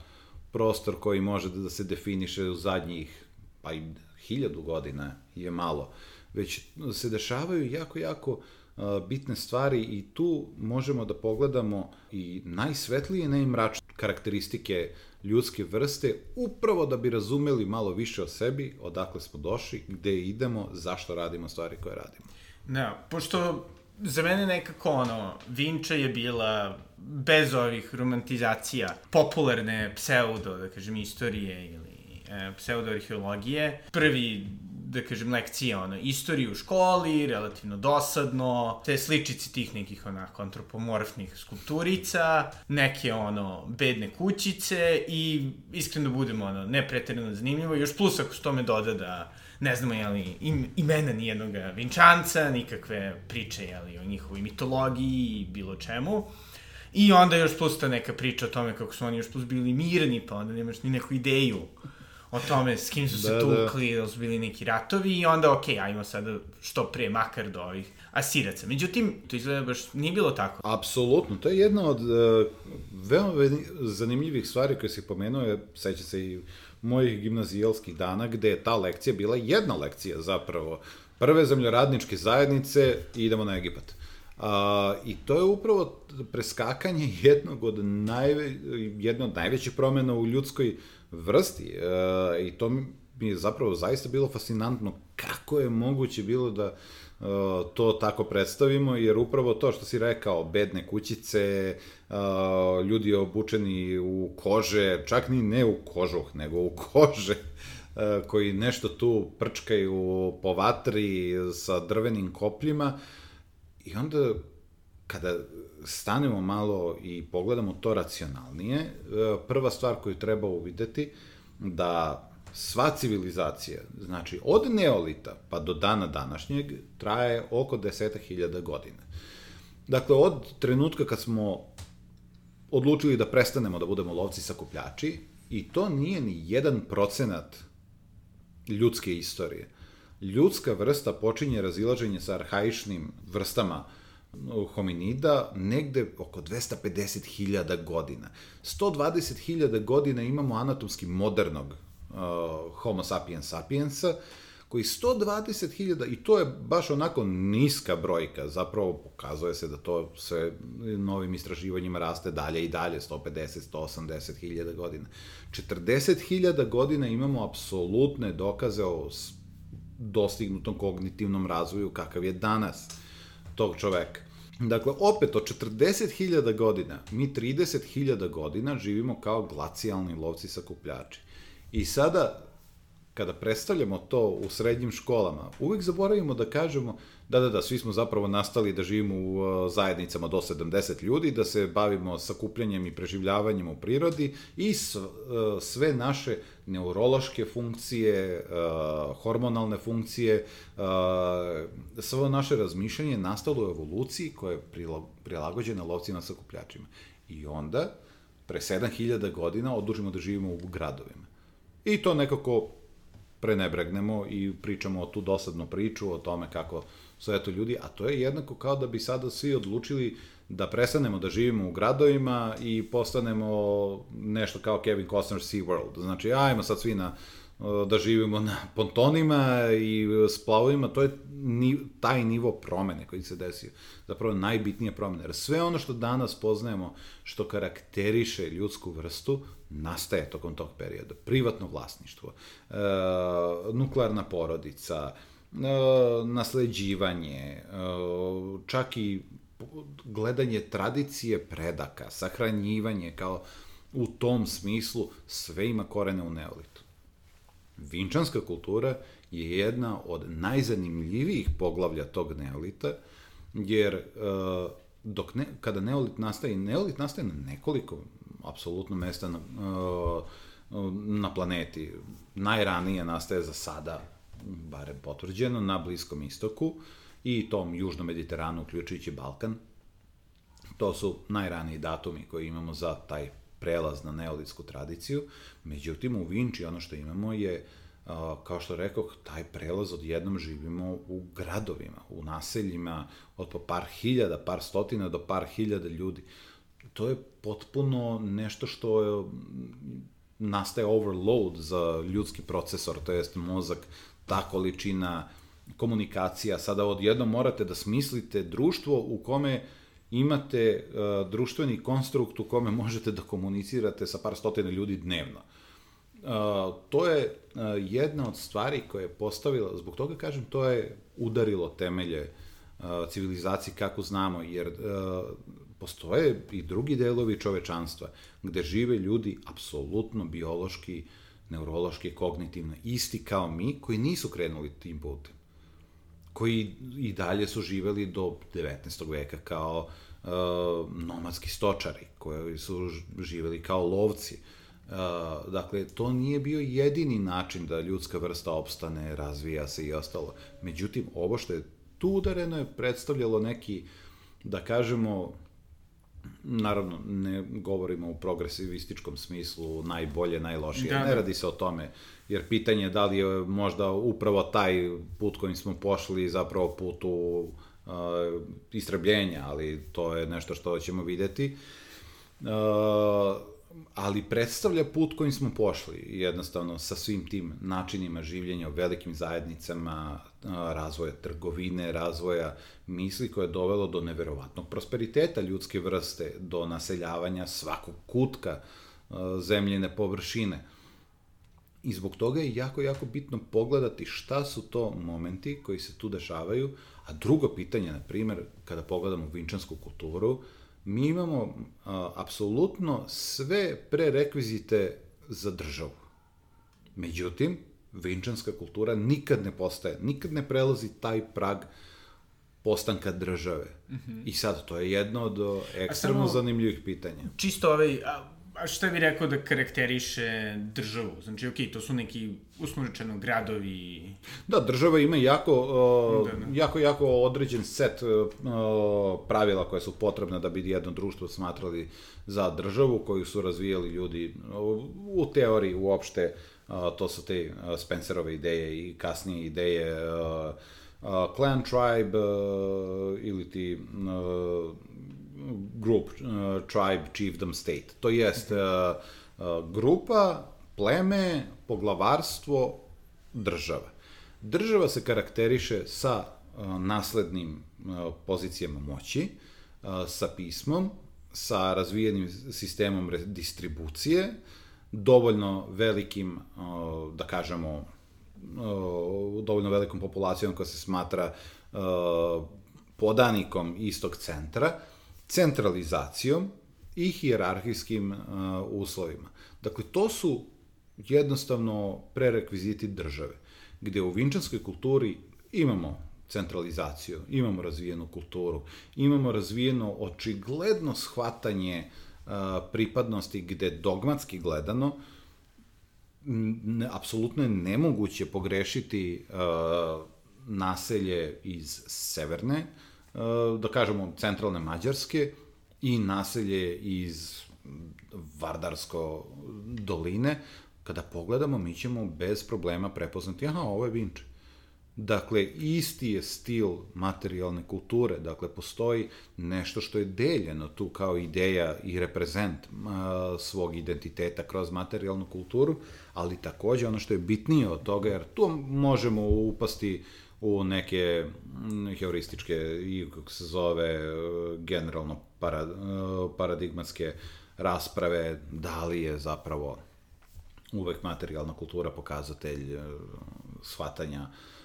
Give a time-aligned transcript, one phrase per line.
[0.52, 3.26] prostor koji može da se definiše u zadnjih
[3.62, 3.82] pa i
[4.20, 5.92] hiljadu godina je malo,
[6.34, 6.62] već
[6.94, 8.40] se dešavaju jako, jako
[9.08, 14.94] bitne stvari i tu možemo da pogledamo i najsvetlije i najmračnije karakteristike
[15.24, 20.70] ljudske vrste, upravo da bi razumeli malo više o sebi, odakle smo došli, gde idemo,
[20.74, 22.26] zašto radimo stvari koje radimo.
[22.68, 23.68] Da, pošto
[24.00, 31.66] za mene nekako ono, Vinča je bila bez ovih romantizacija popularne pseudo, da kažem, istorije
[31.66, 33.84] ili e, pseudoarheologije.
[33.92, 34.48] Prvi
[34.90, 41.38] da kažem, lekcije, ono, istoriju u školi, relativno dosadno, te sličice tih nekih, onako, antropomorfnih
[41.38, 48.34] skulpturica, neke, ono, bedne kućice i, iskreno budemo, ono, ne pretredno zanimljivo, još plus ako
[48.34, 54.04] s tome doda da ne znamo, jeli, im, imena nijednog vinčanca, nikakve priče, jeli, o
[54.04, 56.24] njihovoj mitologiji i bilo čemu.
[56.94, 59.74] I onda još plus ta neka priča o tome kako su oni još plus bili
[59.74, 61.62] mirni, pa onda nemaš ni neku ideju
[62.32, 64.02] o tome s kim su se da, tukli, da.
[64.02, 67.88] da su bili neki ratovi i onda, ok, ajmo sada što pre, makar do ovih
[68.12, 68.68] Asiraca.
[68.68, 70.62] Međutim, to izgleda baš nije bilo tako.
[70.64, 72.48] Apsolutno, to je jedna od uh,
[72.92, 73.34] veoma
[73.82, 76.40] zanimljivih stvari koje si pomenuo, je, seća se i
[76.82, 80.80] mojih gimnazijalskih dana, gde je ta lekcija bila jedna lekcija zapravo.
[81.20, 83.96] Prve zemljoradničke zajednice i idemo na Egipat.
[84.38, 86.02] A, I to je upravo
[86.32, 88.56] preskakanje jednog od, najve,
[88.98, 90.78] jedne od najvećih promena u ljudskoj
[91.12, 91.76] vrsti.
[91.76, 92.70] E, i to
[93.20, 96.76] mi je zapravo zaista bilo fascinantno kako je moguće bilo da
[97.74, 101.76] to tako predstavimo, jer upravo to što si rekao, bedne kućice,
[102.86, 107.36] ljudi obučeni u kože, čak ni ne u kožuh, nego u kože,
[108.28, 113.00] koji nešto tu prčkaju po vatri sa drvenim kopljima,
[113.88, 114.34] i onda
[115.08, 115.36] kada
[115.86, 118.92] stanemo malo i pogledamo to racionalnije, e,
[119.48, 121.12] prva stvar koju treba uvideti
[121.60, 129.04] da sva civilizacija, znači od neolita pa do dana današnjeg, traje oko deseta hiljada godina.
[129.88, 131.60] Dakle, od trenutka kad smo
[132.72, 137.56] odlučili da prestanemo da budemo lovci sakupljači, i to nije ni jedan procenat
[138.68, 139.70] ljudske istorije.
[140.22, 143.86] Ljudska vrsta počinje razilaženje sa arhaičnim vrstama
[144.76, 148.30] hominida negde oko 250.000 godina.
[148.64, 152.18] 120.000 godina imamo anatomski modernog uh,
[152.76, 154.16] Homo sapiens sapiensa,
[154.70, 160.52] koji 120.000, i to je baš onako niska brojka, zapravo pokazuje se da to sve
[160.98, 165.06] novim istraživanjima raste dalje i dalje, 150, 180.000 godina.
[165.52, 169.10] 40.000 godina imamo apsolutne dokaze o
[170.00, 172.88] dostignutom kognitivnom razvoju kakav je danas
[173.56, 174.22] tog čoveka.
[174.60, 181.22] Dakle, opet, od 40.000 godina, mi 30.000 godina živimo kao glacijalni lovci sakupljači.
[181.72, 182.47] I sada,
[183.18, 186.98] kada predstavljamo to u srednjim školama, uvek zaboravimo da kažemo
[187.30, 191.32] da, da, da, svi smo zapravo nastali da živimo u uh, zajednicama do 70 ljudi,
[191.32, 195.04] da se bavimo sakupljanjem i preživljavanjem u prirodi i uh,
[195.62, 200.46] sve naše neurološke funkcije, uh, hormonalne funkcije,
[202.00, 204.62] sve naše razmišljanje nastalo u evoluciji koja je
[205.24, 206.86] prilagođena lovcima sakupljačima.
[207.30, 207.94] I onda,
[208.46, 211.26] pre 7000 godina, odlučimo da živimo u gradovima.
[211.86, 212.70] I to nekako
[213.40, 216.84] prenebregnemo i pričamo o tu dosadnu priču o tome kako
[217.20, 220.18] su eto ljudi, a to je jednako kao da bi sada svi odlučili
[220.50, 226.02] da prestanemo da živimo u gradovima i postanemo nešto kao Kevin Costner Sea World.
[226.02, 227.16] Znači, ajmo sad svi na
[227.88, 233.72] da živimo na pontonima i splavovima, to je ni, taj nivo promene koji se desio.
[234.08, 235.24] Zapravo najbitnija promena.
[235.24, 241.16] Jer sve ono što danas poznajemo, što karakteriše ljudsku vrstu, nastaje tokom tog perioda.
[241.26, 242.34] Privatno vlasništvo,
[242.70, 242.74] e,
[243.74, 245.14] nuklearna porodica,
[245.54, 245.58] e,
[246.26, 247.64] nasleđivanje, e,
[248.66, 249.24] čak i
[250.04, 253.44] gledanje tradicije predaka, sahranjivanje kao
[253.94, 256.82] u tom smislu sve ima korene u neolitu.
[257.78, 258.98] Vinčanska kultura
[259.32, 262.94] je jedna od najzanimljivijih poglavlja tog neolita,
[263.54, 264.04] jer
[265.04, 267.98] dok ne, kada neolit nastaje, neolit nastaje na nekoliko
[268.50, 270.24] apsolutno mesta na, uh,
[271.06, 271.94] na planeti.
[272.36, 274.02] Najranije nastaje za sada,
[274.44, 276.76] bare potvrđeno, na Bliskom istoku
[277.24, 279.56] i tom južnom Mediteranu, uključujući Balkan.
[280.78, 285.24] To su najraniji datumi koji imamo za taj prelaz na neolitsku tradiciju,
[285.64, 287.66] međutim u Vinči ono što imamo je,
[288.44, 294.38] kao što rekao, taj prelaz odjednom živimo u gradovima, u naseljima od po par hiljada,
[294.46, 296.24] par stotina do par hiljada ljudi.
[296.98, 299.24] To je potpuno nešto što je,
[300.40, 303.78] nastaje overload za ljudski procesor, to jest mozak,
[304.26, 305.30] ta količina
[305.78, 306.60] komunikacija.
[306.60, 309.64] Sada odjednom morate da smislite društvo u kome
[310.12, 315.40] imate uh, društveni konstrukt u kome možete da komunicirate sa par stotina ljudi dnevno.
[315.40, 320.98] Uh, to je uh, jedna od stvari koja je postavila, zbog toga kažem, to je
[321.18, 322.34] udarilo temelje
[322.80, 324.74] uh, civilizaciji kako znamo, jer uh,
[325.80, 328.10] postoje i drugi delovi čovečanstva
[328.44, 331.04] gde žive ljudi apsolutno biološki,
[331.50, 335.38] neurološki, kognitivno, isti kao mi, koji nisu krenuli tim putem
[336.38, 339.10] koji i dalje su živeli do 19.
[339.10, 339.88] veka kao
[340.24, 340.30] uh,
[341.04, 344.40] nomadski stočari, koji su živeli kao lovci.
[344.88, 344.94] Uh,
[345.52, 350.34] dakle, to nije bio jedini način da ljudska vrsta opstane, razvija se i ostalo.
[350.62, 351.64] Međutim, ovo što je
[351.98, 353.84] tu udareno je predstavljalo neki,
[354.44, 355.34] da kažemo,
[356.44, 361.16] naravno, ne govorimo u progresivističkom smislu najbolje, najlošije, da, ne da.
[361.16, 361.92] radi se o tome,
[362.28, 367.04] jer pitanje je da li je možda upravo taj put kojim smo pošli zapravo put
[367.04, 367.48] u
[367.86, 367.92] uh,
[368.72, 371.58] istrebljenja, ali to je nešto što ćemo videti.
[372.40, 372.48] Uh,
[373.96, 381.12] ali predstavlja put kojim smo pošli, jednostavno sa svim tim načinima življenja velikim zajednicama, razvoja
[381.22, 382.56] trgovine, razvoja
[382.88, 388.62] misli koje je dovelo do neverovatnog prosperiteta ljudske vrste, do naseljavanja svakog kutka
[389.42, 390.66] zemljene površine.
[391.84, 396.10] I zbog toga je jako, jako bitno pogledati šta su to momenti koji se tu
[396.10, 396.70] dešavaju,
[397.06, 400.42] a drugo pitanje, na primer, kada pogledamo vinčansku kulturu,
[400.88, 404.98] mi imamo a, apsolutno sve prerekvizite
[405.30, 405.92] za državu.
[406.96, 407.58] Međutim,
[407.94, 411.58] vinčanska kultura nikad ne postaje, nikad ne prelazi taj prag
[412.64, 413.66] postanka države.
[413.90, 414.24] Mm -hmm.
[414.26, 417.24] I sad, to je jedno od ekstremno samo, zanimljivih pitanja.
[417.38, 421.12] Čisto ovaj, a, a šta bi rekao da karakteriše državu?
[421.24, 424.02] Znači, okej, okay, to su neki, uslovno gradovi...
[424.48, 425.54] Da, država ima jako,
[426.22, 426.46] uh, da, da.
[426.54, 428.30] jako, jako određen set uh,
[429.28, 431.90] pravila koje su potrebne da bi jedno društvo smatrali
[432.26, 436.34] za državu, koju su razvijali ljudi uh, u teoriji uopšte,
[436.68, 440.56] uh, to su te uh, Spencerove ideje i kasnije ideje uh,
[441.02, 444.76] uh, clan tribe uh, ili ti uh,
[445.74, 447.86] group uh, tribe chiefdom state.
[448.00, 452.80] To jest uh, uh, grupa, pleme, poglavarstvo,
[453.34, 453.90] država.
[454.42, 456.26] Država se karakteriše sa
[456.80, 457.64] naslednim
[458.26, 459.30] pozicijama moći,
[460.08, 460.90] sa pismom,
[461.34, 464.34] sa razvijenim sistemom distribucije,
[464.92, 466.40] dovoljno velikim,
[467.16, 467.86] da kažemo,
[469.42, 471.34] dovoljno velikom populacijom koja se smatra
[472.96, 474.80] podanikom istog centra,
[475.28, 476.52] centralizacijom
[476.96, 478.16] i hijerarhijskim
[478.70, 479.30] uslovima.
[479.62, 480.46] Dakle, to su
[480.98, 483.36] jednostavno prerekviziti države,
[483.82, 485.18] gde u vinčanskoj kulturi
[485.52, 488.62] imamo centralizaciju, imamo razvijenu kulturu,
[488.96, 491.90] imamo razvijeno očigledno shvatanje
[492.72, 494.96] pripadnosti gde dogmatski gledano
[496.64, 499.38] ne, apsolutno je nemoguće pogrešiti uh,
[500.48, 502.87] naselje iz severne, uh,
[503.60, 505.32] da kažemo centralne Mađarske
[505.82, 507.42] i naselje iz
[508.40, 509.26] Vardarsko
[509.66, 510.42] doline.
[510.84, 514.24] Kada pogledamo, mi ćemo bez problema prepoznati, aha, ovo je Vinče.
[514.96, 521.76] Dakle, isti je stil materijalne kulture, dakle, postoji nešto što je deljeno tu kao ideja
[521.84, 525.76] i reprezent a, svog identiteta kroz materijalnu kulturu,
[526.14, 530.04] ali takođe ono što je bitnije od toga, jer tu možemo upasti
[530.42, 531.26] u neke
[532.00, 534.00] heurističke i, kako se zove,
[534.58, 535.68] generalno para,
[536.38, 537.14] paradigmatske
[537.58, 539.78] rasprave, da li je zapravo
[540.74, 542.78] uvek materijalna kultura pokazatelj
[543.64, 544.57] shvatanja uh, uh,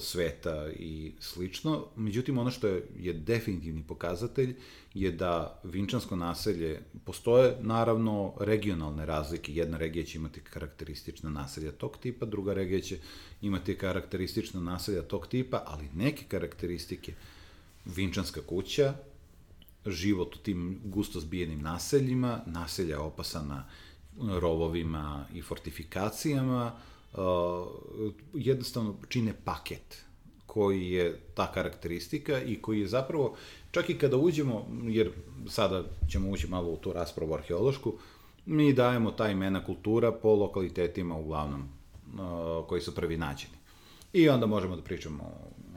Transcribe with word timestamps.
sveta 0.00 0.68
i 0.78 1.12
slično. 1.20 1.86
Međutim, 1.96 2.38
ono 2.38 2.50
što 2.50 2.66
je, 2.66 2.86
je 2.98 3.12
definitivni 3.12 3.82
pokazatelj 3.82 4.56
je 4.94 5.10
da 5.10 5.60
vinčansko 5.64 6.16
naselje, 6.16 6.80
postoje 7.04 7.56
naravno 7.60 8.34
regionalne 8.40 9.06
razlike. 9.06 9.54
Jedna 9.54 9.78
regija 9.78 10.04
će 10.04 10.18
imati 10.18 10.40
karakteristična 10.40 11.30
naselja 11.30 11.72
tog 11.72 11.96
tipa, 11.96 12.26
druga 12.26 12.54
regija 12.54 12.80
će 12.80 12.98
imati 13.42 13.78
karakteristična 13.78 14.60
naselja 14.60 15.02
tog 15.02 15.26
tipa, 15.26 15.62
ali 15.66 15.88
neke 15.94 16.24
karakteristike, 16.28 17.14
vinčanska 17.84 18.40
kuća, 18.46 18.94
život 19.86 20.36
u 20.36 20.38
tim 20.38 20.80
gusto 20.84 21.20
zbijenim 21.20 21.60
naseljima, 21.60 22.40
naselja 22.46 23.00
opasana 23.00 23.68
rovovima 24.20 25.26
i 25.34 25.42
fortifikacijama, 25.42 26.72
uh, 26.74 26.95
jednostavno 28.34 28.94
čine 29.08 29.34
paket 29.44 30.06
koji 30.46 30.90
je 30.90 31.20
ta 31.34 31.52
karakteristika 31.52 32.42
i 32.42 32.56
koji 32.62 32.80
je 32.80 32.86
zapravo, 32.88 33.34
čak 33.70 33.90
i 33.90 33.98
kada 33.98 34.16
uđemo, 34.16 34.66
jer 34.82 35.10
sada 35.48 35.84
ćemo 36.08 36.30
ući 36.30 36.46
malo 36.46 36.70
u 36.70 36.76
tu 36.76 36.92
raspravu 36.92 37.34
arheološku, 37.34 37.92
mi 38.46 38.72
dajemo 38.72 39.10
ta 39.10 39.28
imena 39.28 39.64
kultura 39.64 40.12
po 40.12 40.34
lokalitetima 40.34 41.16
uglavnom 41.16 41.60
uh, 41.62 42.66
koji 42.68 42.80
su 42.80 42.94
prvi 42.94 43.16
nađeni. 43.16 43.54
I 44.12 44.28
onda 44.28 44.46
možemo 44.46 44.76
da 44.76 44.82
pričamo 44.82 45.24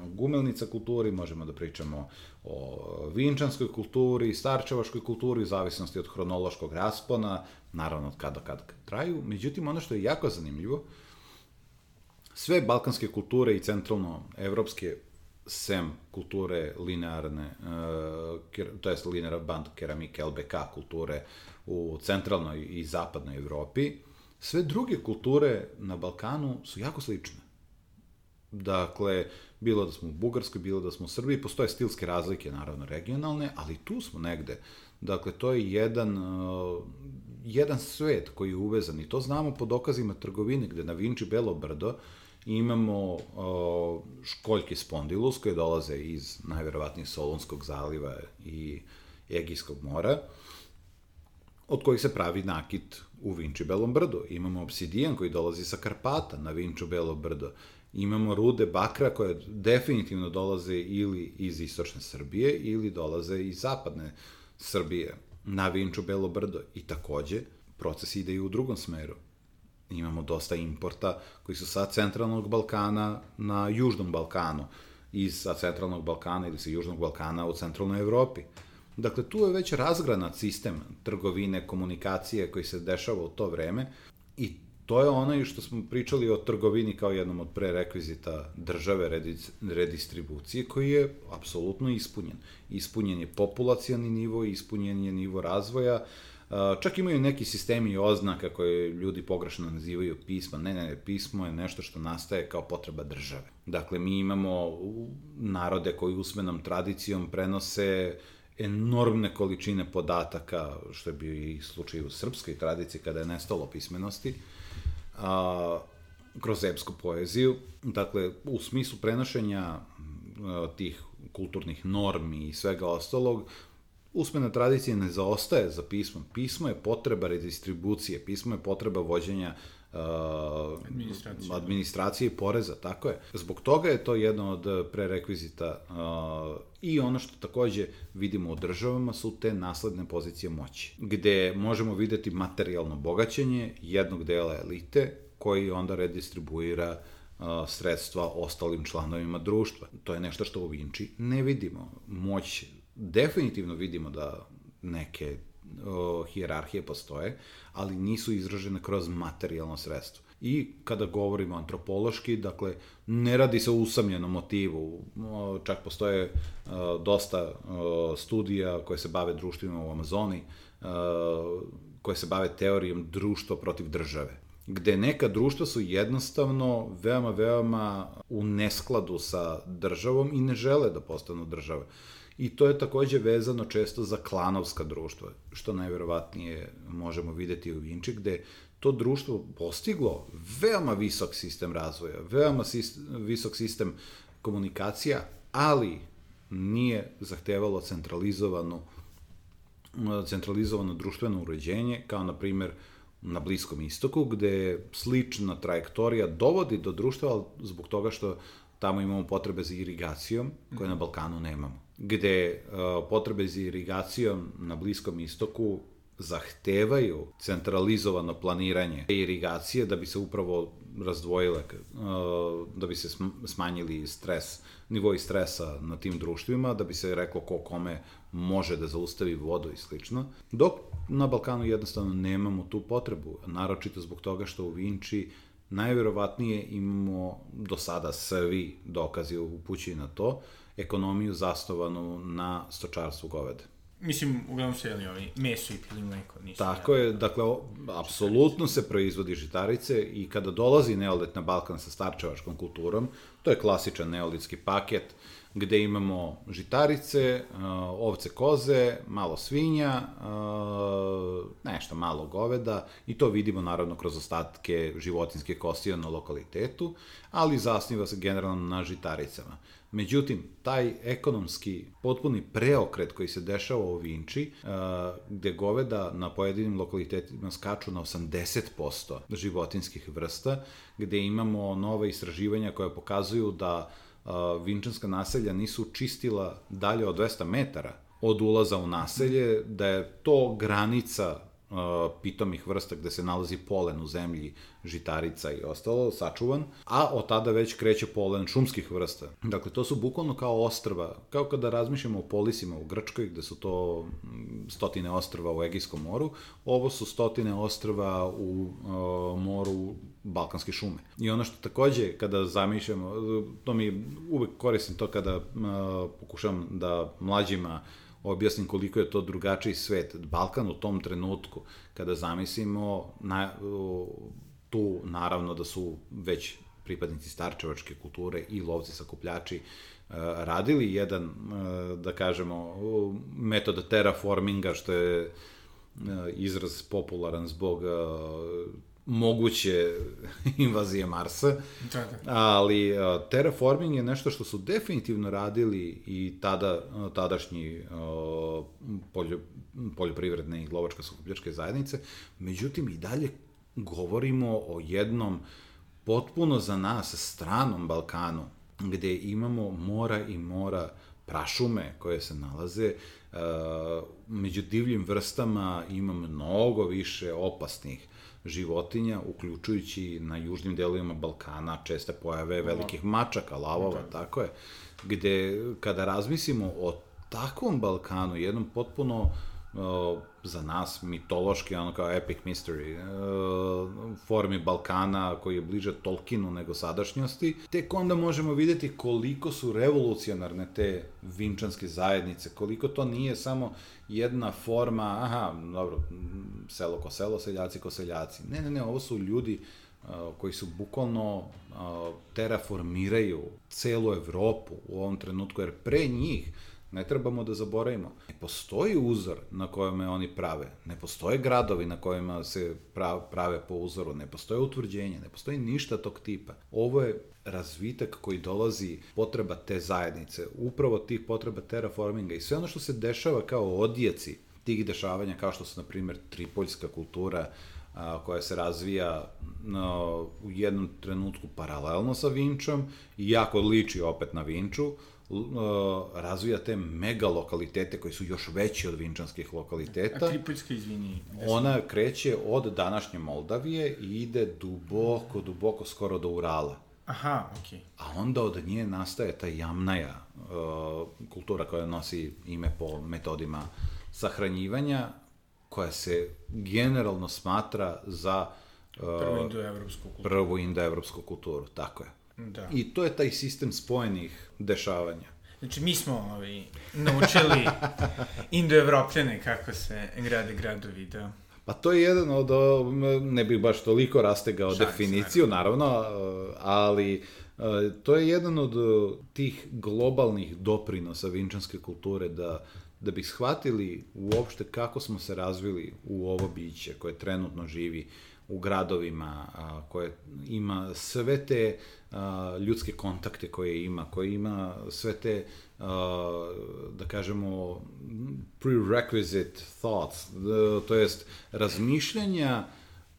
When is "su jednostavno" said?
175.66-176.88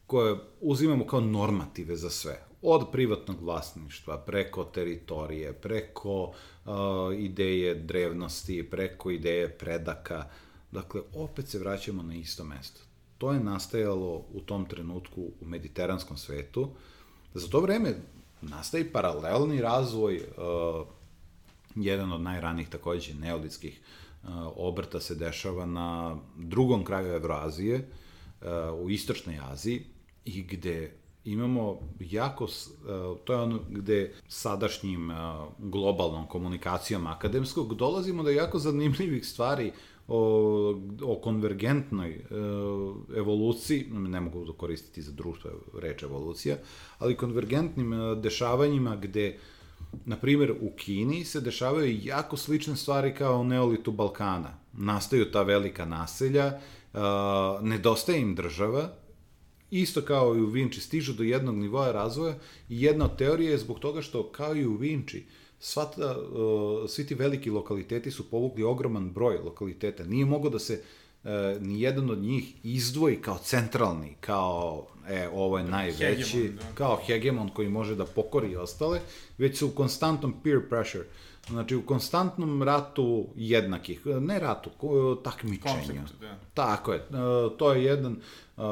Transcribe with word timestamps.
koje 0.07 0.35
uzimamo 0.61 1.07
kao 1.07 1.21
normative 1.21 1.95
za 1.95 2.09
sve. 2.09 2.45
Od 2.61 2.91
privatnog 2.91 3.41
vlasništva, 3.41 4.17
preko 4.17 4.63
teritorije, 4.63 5.53
preko 5.53 6.23
uh, 6.23 6.73
ideje 7.17 7.75
drevnosti, 7.75 8.67
preko 8.71 9.11
ideje 9.11 9.49
predaka. 9.49 10.29
Dakle, 10.71 11.01
opet 11.13 11.47
se 11.47 11.59
vraćamo 11.59 12.03
na 12.03 12.15
isto 12.15 12.43
mesto. 12.43 12.81
To 13.17 13.31
je 13.31 13.39
nastajalo 13.39 14.25
u 14.33 14.41
tom 14.45 14.65
trenutku 14.65 15.21
u 15.41 15.45
mediteranskom 15.45 16.17
svetu. 16.17 16.69
Za 17.33 17.47
to 17.47 17.59
vreme 17.59 17.95
nastaje 18.41 18.91
paralelni 18.91 19.61
razvoj, 19.61 20.15
uh, 20.17 20.87
jedan 21.75 22.11
od 22.11 22.21
najranijih 22.21 22.69
takođe 22.69 23.13
neolitskih 23.13 23.81
uh, 24.23 24.29
obrta 24.55 24.99
se 24.99 25.15
dešava 25.15 25.65
na 25.65 26.17
drugom 26.37 26.83
kraju 26.83 27.13
Evroazije, 27.13 27.89
uh, 28.41 28.47
u 28.79 28.89
istočnoj 28.89 29.39
Aziji, 29.51 29.85
i 30.25 30.43
gde 30.43 31.01
imamo 31.25 31.79
jako, 31.99 32.47
to 33.23 33.33
je 33.33 33.39
ono 33.39 33.59
gde 33.69 34.13
sadašnjim 34.27 35.11
globalnom 35.57 36.27
komunikacijom 36.27 37.07
akademskog 37.07 37.75
dolazimo 37.75 38.23
do 38.23 38.29
jako 38.29 38.59
zanimljivih 38.59 39.25
stvari 39.25 39.71
o, 40.13 40.81
o 41.03 41.15
konvergentnoj 41.23 42.09
e, 42.09 42.23
evoluciji, 43.17 43.87
ne 43.91 44.21
mogu 44.21 44.45
da 44.45 44.53
koristiti 44.53 45.01
za 45.01 45.11
društvo 45.11 45.51
reč 45.81 46.03
evolucija, 46.03 46.57
ali 46.99 47.17
konvergentnim 47.17 47.93
e, 47.93 48.15
dešavanjima 48.15 48.95
gde 48.95 49.37
na 50.05 50.15
primjer, 50.15 50.51
u 50.51 50.71
Kini 50.75 51.25
se 51.25 51.41
dešavaju 51.41 51.99
jako 52.03 52.37
slične 52.37 52.75
stvari 52.75 53.15
kao 53.15 53.39
u 53.39 53.43
neolitu 53.43 53.91
Balkana. 53.91 54.57
Nastaju 54.73 55.31
ta 55.31 55.43
velika 55.43 55.85
naselja, 55.85 56.59
uh, 56.93 56.99
nedostaje 57.61 58.21
im 58.21 58.35
država, 58.35 58.93
isto 59.71 60.01
kao 60.01 60.35
i 60.35 60.41
u 60.41 60.45
Vinči, 60.45 60.81
stižu 60.81 61.13
do 61.13 61.23
jednog 61.23 61.55
nivoa 61.55 61.91
razvoja 61.91 62.35
i 62.69 62.81
jedna 62.81 63.05
od 63.05 63.17
teorije 63.17 63.51
je 63.51 63.57
zbog 63.57 63.79
toga 63.79 64.01
što, 64.01 64.31
kao 64.31 64.55
i 64.55 64.65
u 64.65 64.77
Vinči, 64.77 65.25
sva 65.61 65.85
ta, 65.85 66.17
uh, 66.17 66.89
svi 66.89 67.05
ti 67.07 67.15
veliki 67.15 67.49
lokaliteti 67.49 68.11
su 68.11 68.29
povukli 68.29 68.63
ogroman 68.63 69.09
broj 69.09 69.37
lokaliteta. 69.37 70.03
Nije 70.03 70.25
mogo 70.25 70.49
da 70.49 70.59
se 70.59 70.81
uh, 71.23 71.29
ni 71.59 71.81
jedan 71.81 72.09
od 72.09 72.19
njih 72.19 72.53
izdvoji 72.63 73.21
kao 73.21 73.37
centralni, 73.37 74.15
kao 74.19 74.87
e, 75.09 75.29
ovo 75.33 75.57
je 75.57 75.63
najveći, 75.63 76.37
hegemon, 76.37 76.55
da. 76.55 76.75
kao 76.75 76.99
hegemon 77.05 77.49
koji 77.49 77.69
može 77.69 77.95
da 77.95 78.05
pokori 78.05 78.55
ostale, 78.55 78.99
već 79.37 79.57
su 79.57 79.67
u 79.67 79.71
konstantnom 79.71 80.33
peer 80.43 80.69
pressure. 80.69 81.05
Znači, 81.47 81.75
u 81.75 81.85
konstantnom 81.85 82.63
ratu 82.63 83.27
jednakih, 83.35 84.05
ne 84.05 84.39
ratu, 84.39 84.69
takmičenja. 85.23 85.75
Konflikt, 85.75 86.21
da. 86.21 86.39
Tako 86.53 86.93
je. 86.93 86.99
Uh, 86.99 87.57
to 87.57 87.73
je 87.73 87.83
jedan 87.83 88.21
uh, 88.57 88.63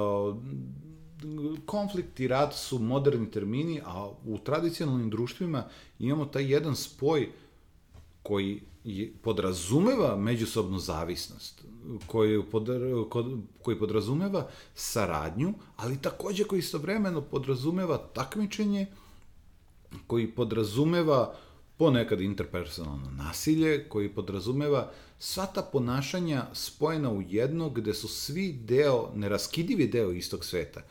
konflikt 1.65 2.19
i 2.19 2.27
rat 2.27 2.53
su 2.53 2.79
moderni 2.79 3.31
termini, 3.31 3.81
a 3.85 4.09
u 4.25 4.37
tradicionalnim 4.37 5.09
društvima 5.09 5.63
imamo 5.99 6.25
taj 6.25 6.51
jedan 6.51 6.75
spoj 6.75 7.29
koji 8.23 8.61
je, 8.83 9.13
podrazumeva 9.21 10.15
međusobnu 10.15 10.79
zavisnost, 10.79 11.63
koji, 12.07 12.43
pod, 12.43 12.69
koji 13.61 13.79
podrazumeva 13.79 14.47
saradnju, 14.75 15.53
ali 15.75 16.01
takođe 16.01 16.43
koji 16.43 16.59
istovremeno 16.59 17.21
podrazumeva 17.21 17.97
takmičenje, 17.97 18.87
koji 20.07 20.31
podrazumeva 20.31 21.35
ponekad 21.77 22.21
interpersonalno 22.21 23.11
nasilje, 23.11 23.89
koji 23.89 24.09
podrazumeva 24.09 24.91
sva 25.19 25.45
ta 25.45 25.61
ponašanja 25.61 26.45
spojena 26.53 27.11
u 27.11 27.21
jedno 27.21 27.69
gde 27.69 27.93
su 27.93 28.07
svi 28.07 28.53
deo, 28.53 29.11
neraskidivi 29.15 29.87
deo 29.87 30.11
istog 30.11 30.45
sveta. 30.45 30.81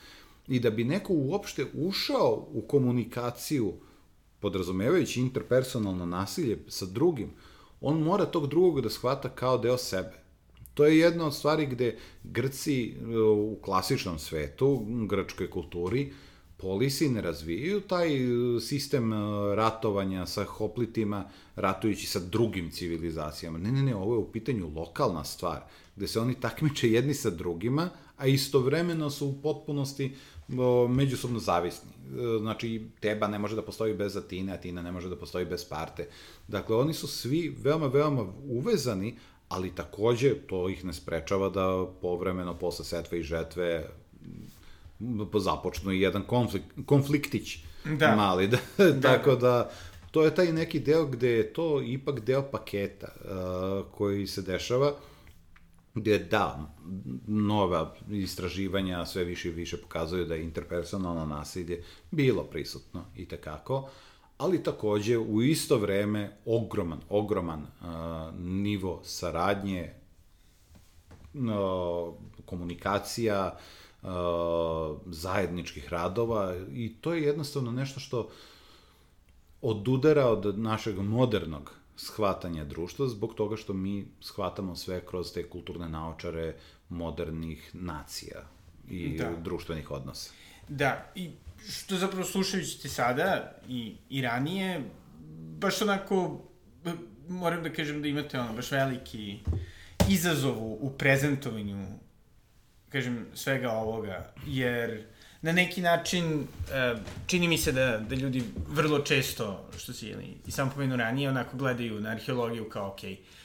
I 0.48 0.61
da 0.61 0.70
bi 0.70 0.84
neko 0.84 1.12
uopšte 1.12 1.66
ušao 1.74 2.48
u 2.52 2.62
komunikaciju, 2.62 3.72
podrazumevajući 4.40 5.20
interpersonalno 5.20 6.06
nasilje 6.06 6.58
sa 6.68 6.87
drugim, 6.87 7.30
on 7.80 8.02
mora 8.02 8.26
tog 8.26 8.46
drugog 8.46 8.80
da 8.80 8.90
shvata 8.90 9.28
kao 9.28 9.58
deo 9.58 9.76
sebe. 9.76 10.28
To 10.74 10.84
je 10.84 10.98
jedna 10.98 11.26
od 11.26 11.34
stvari 11.34 11.66
gde 11.66 11.98
Grci 12.24 12.94
u 13.37 13.58
klasičnom 13.62 14.18
svetu, 14.18 14.87
grčkoj 15.08 15.50
kulturi, 15.50 16.12
polisi 16.56 17.08
ne 17.08 17.20
razvijaju 17.20 17.80
taj 17.80 18.08
sistem 18.61 19.12
ratovanja 19.54 20.26
sa 20.26 20.44
hoplitima, 20.44 21.24
ratujući 21.56 22.06
sa 22.06 22.20
drugim 22.20 22.70
civilizacijama. 22.70 23.58
Ne, 23.58 23.72
ne, 23.72 23.82
ne, 23.82 23.96
ovo 23.96 24.14
je 24.14 24.18
u 24.18 24.32
pitanju 24.32 24.72
lokalna 24.76 25.24
stvar, 25.24 25.61
gde 25.96 26.06
se 26.06 26.20
oni 26.20 26.34
takmiče 26.34 26.90
jedni 26.90 27.14
sa 27.14 27.30
drugima, 27.30 27.90
a 28.16 28.26
istovremeno 28.26 29.11
su 29.11 29.26
u 29.26 29.42
potpunosti 29.42 30.14
međusobno 30.88 31.38
zavisni. 31.38 31.90
E, 31.90 32.38
znači, 32.38 32.87
Teba 33.00 33.28
ne 33.28 33.38
može 33.38 33.56
da 33.56 33.62
postoji 33.62 33.94
bez 33.94 34.16
Atine, 34.16 34.52
Atina 34.52 34.82
ne 34.82 34.92
može 34.92 35.08
da 35.08 35.16
postoji 35.16 35.44
bez 35.44 35.61
Sparte. 35.61 36.08
Dakle, 36.48 36.76
oni 36.76 36.94
su 36.94 37.06
svi 37.06 37.56
veoma, 37.62 37.87
veoma 37.87 38.26
uvezani, 38.48 39.16
ali 39.48 39.74
takođe 39.74 40.34
to 40.34 40.68
ih 40.68 40.84
ne 40.84 40.92
sprečava 40.92 41.48
da 41.48 41.87
povremeno 42.00 42.58
posle 42.58 42.84
setve 42.84 43.20
i 43.20 43.22
žetve 43.22 43.88
započnu 45.34 45.92
i 45.92 46.00
jedan 46.00 46.22
konflikt, 46.22 46.66
konfliktić 46.87 47.58
da. 47.84 48.16
mali. 48.16 48.48
Da, 48.48 48.58
da. 48.78 49.00
Tako 49.00 49.37
da, 49.37 49.70
to 50.11 50.24
je 50.24 50.34
taj 50.34 50.52
neki 50.52 50.80
deo 50.80 51.06
gde 51.06 51.30
je 51.30 51.52
to 51.52 51.82
ipak 51.82 52.20
deo 52.20 52.42
paketa 52.42 53.08
uh, 53.24 53.87
koji 53.92 54.26
se 54.26 54.42
dešava 54.42 54.94
gde 56.00 56.18
da, 56.18 56.74
nova 57.26 57.94
istraživanja 58.11 59.06
sve 59.06 59.24
više 59.24 59.48
i 59.48 59.52
više 59.52 59.76
pokazuju 59.76 60.24
da 60.24 60.34
je 60.34 60.44
interpersonalno 60.44 61.26
nasilje 61.26 61.84
bilo 62.11 62.42
prisutno 62.44 63.04
i 63.16 63.28
tekako, 63.28 63.88
ali 64.38 64.62
takođe 64.62 65.18
u 65.18 65.42
isto 65.42 65.78
vreme 65.78 66.37
ogroman, 66.44 67.00
ogroman 67.08 67.61
uh, 67.61 67.88
nivo 68.40 69.00
saradnje, 69.04 69.92
uh, 71.34 72.14
komunikacija, 72.44 73.58
uh, 74.02 74.08
zajedničkih 75.06 75.88
radova 75.88 76.54
i 76.72 76.94
to 77.00 77.14
je 77.14 77.22
jednostavno 77.22 77.72
nešto 77.72 78.00
što 78.00 78.28
odudara 79.62 80.26
od 80.26 80.58
našeg 80.58 80.98
modernog 80.98 81.78
shvatanja 81.98 82.64
društva 82.64 83.08
zbog 83.08 83.34
toga 83.34 83.56
što 83.56 83.72
mi 83.72 84.06
shvatamo 84.20 84.76
sve 84.76 85.06
kroz 85.06 85.32
te 85.32 85.48
kulturne 85.48 85.88
naočare 85.88 86.54
modernih 86.88 87.70
nacija 87.72 88.44
i 88.90 89.16
da. 89.18 89.30
društvenih 89.42 89.90
odnosa. 89.90 90.30
Da, 90.68 91.12
i 91.14 91.30
što 91.68 91.96
zapravo 91.96 92.24
slušajući 92.24 92.82
te 92.82 92.88
sada 92.88 93.52
i, 93.68 93.94
i 94.11 94.22
ranije, 94.22 94.82
baš 95.58 95.82
onako, 95.82 96.40
moram 97.28 97.62
da 97.62 97.72
kažem 97.72 98.02
da 98.02 98.08
imate 98.08 98.40
ono, 98.40 98.52
baš 98.52 98.70
veliki 98.70 99.38
izazov 100.11 100.56
u 100.62 100.92
prezentovanju, 100.98 101.87
kažem, 102.88 103.26
svega 103.34 103.70
ovoga, 103.70 104.32
jer 104.46 105.04
na 105.42 105.53
neki 105.53 105.83
način 105.83 106.46
e, 106.72 106.94
čini 107.27 107.48
mi 107.48 107.59
se 107.59 107.72
da, 107.72 107.98
da 107.98 108.14
ljudi 108.14 108.44
vrlo 108.68 108.98
često, 108.98 109.68
što 109.79 109.92
si 109.92 110.07
ili, 110.07 110.37
i 110.46 110.51
sam 110.51 110.70
pomenu 110.70 110.96
ranije, 110.96 111.29
onako 111.29 111.57
gledaju 111.57 112.01
na 112.01 112.11
arheologiju 112.11 112.68
kao, 112.68 112.88
ok, 112.88 113.01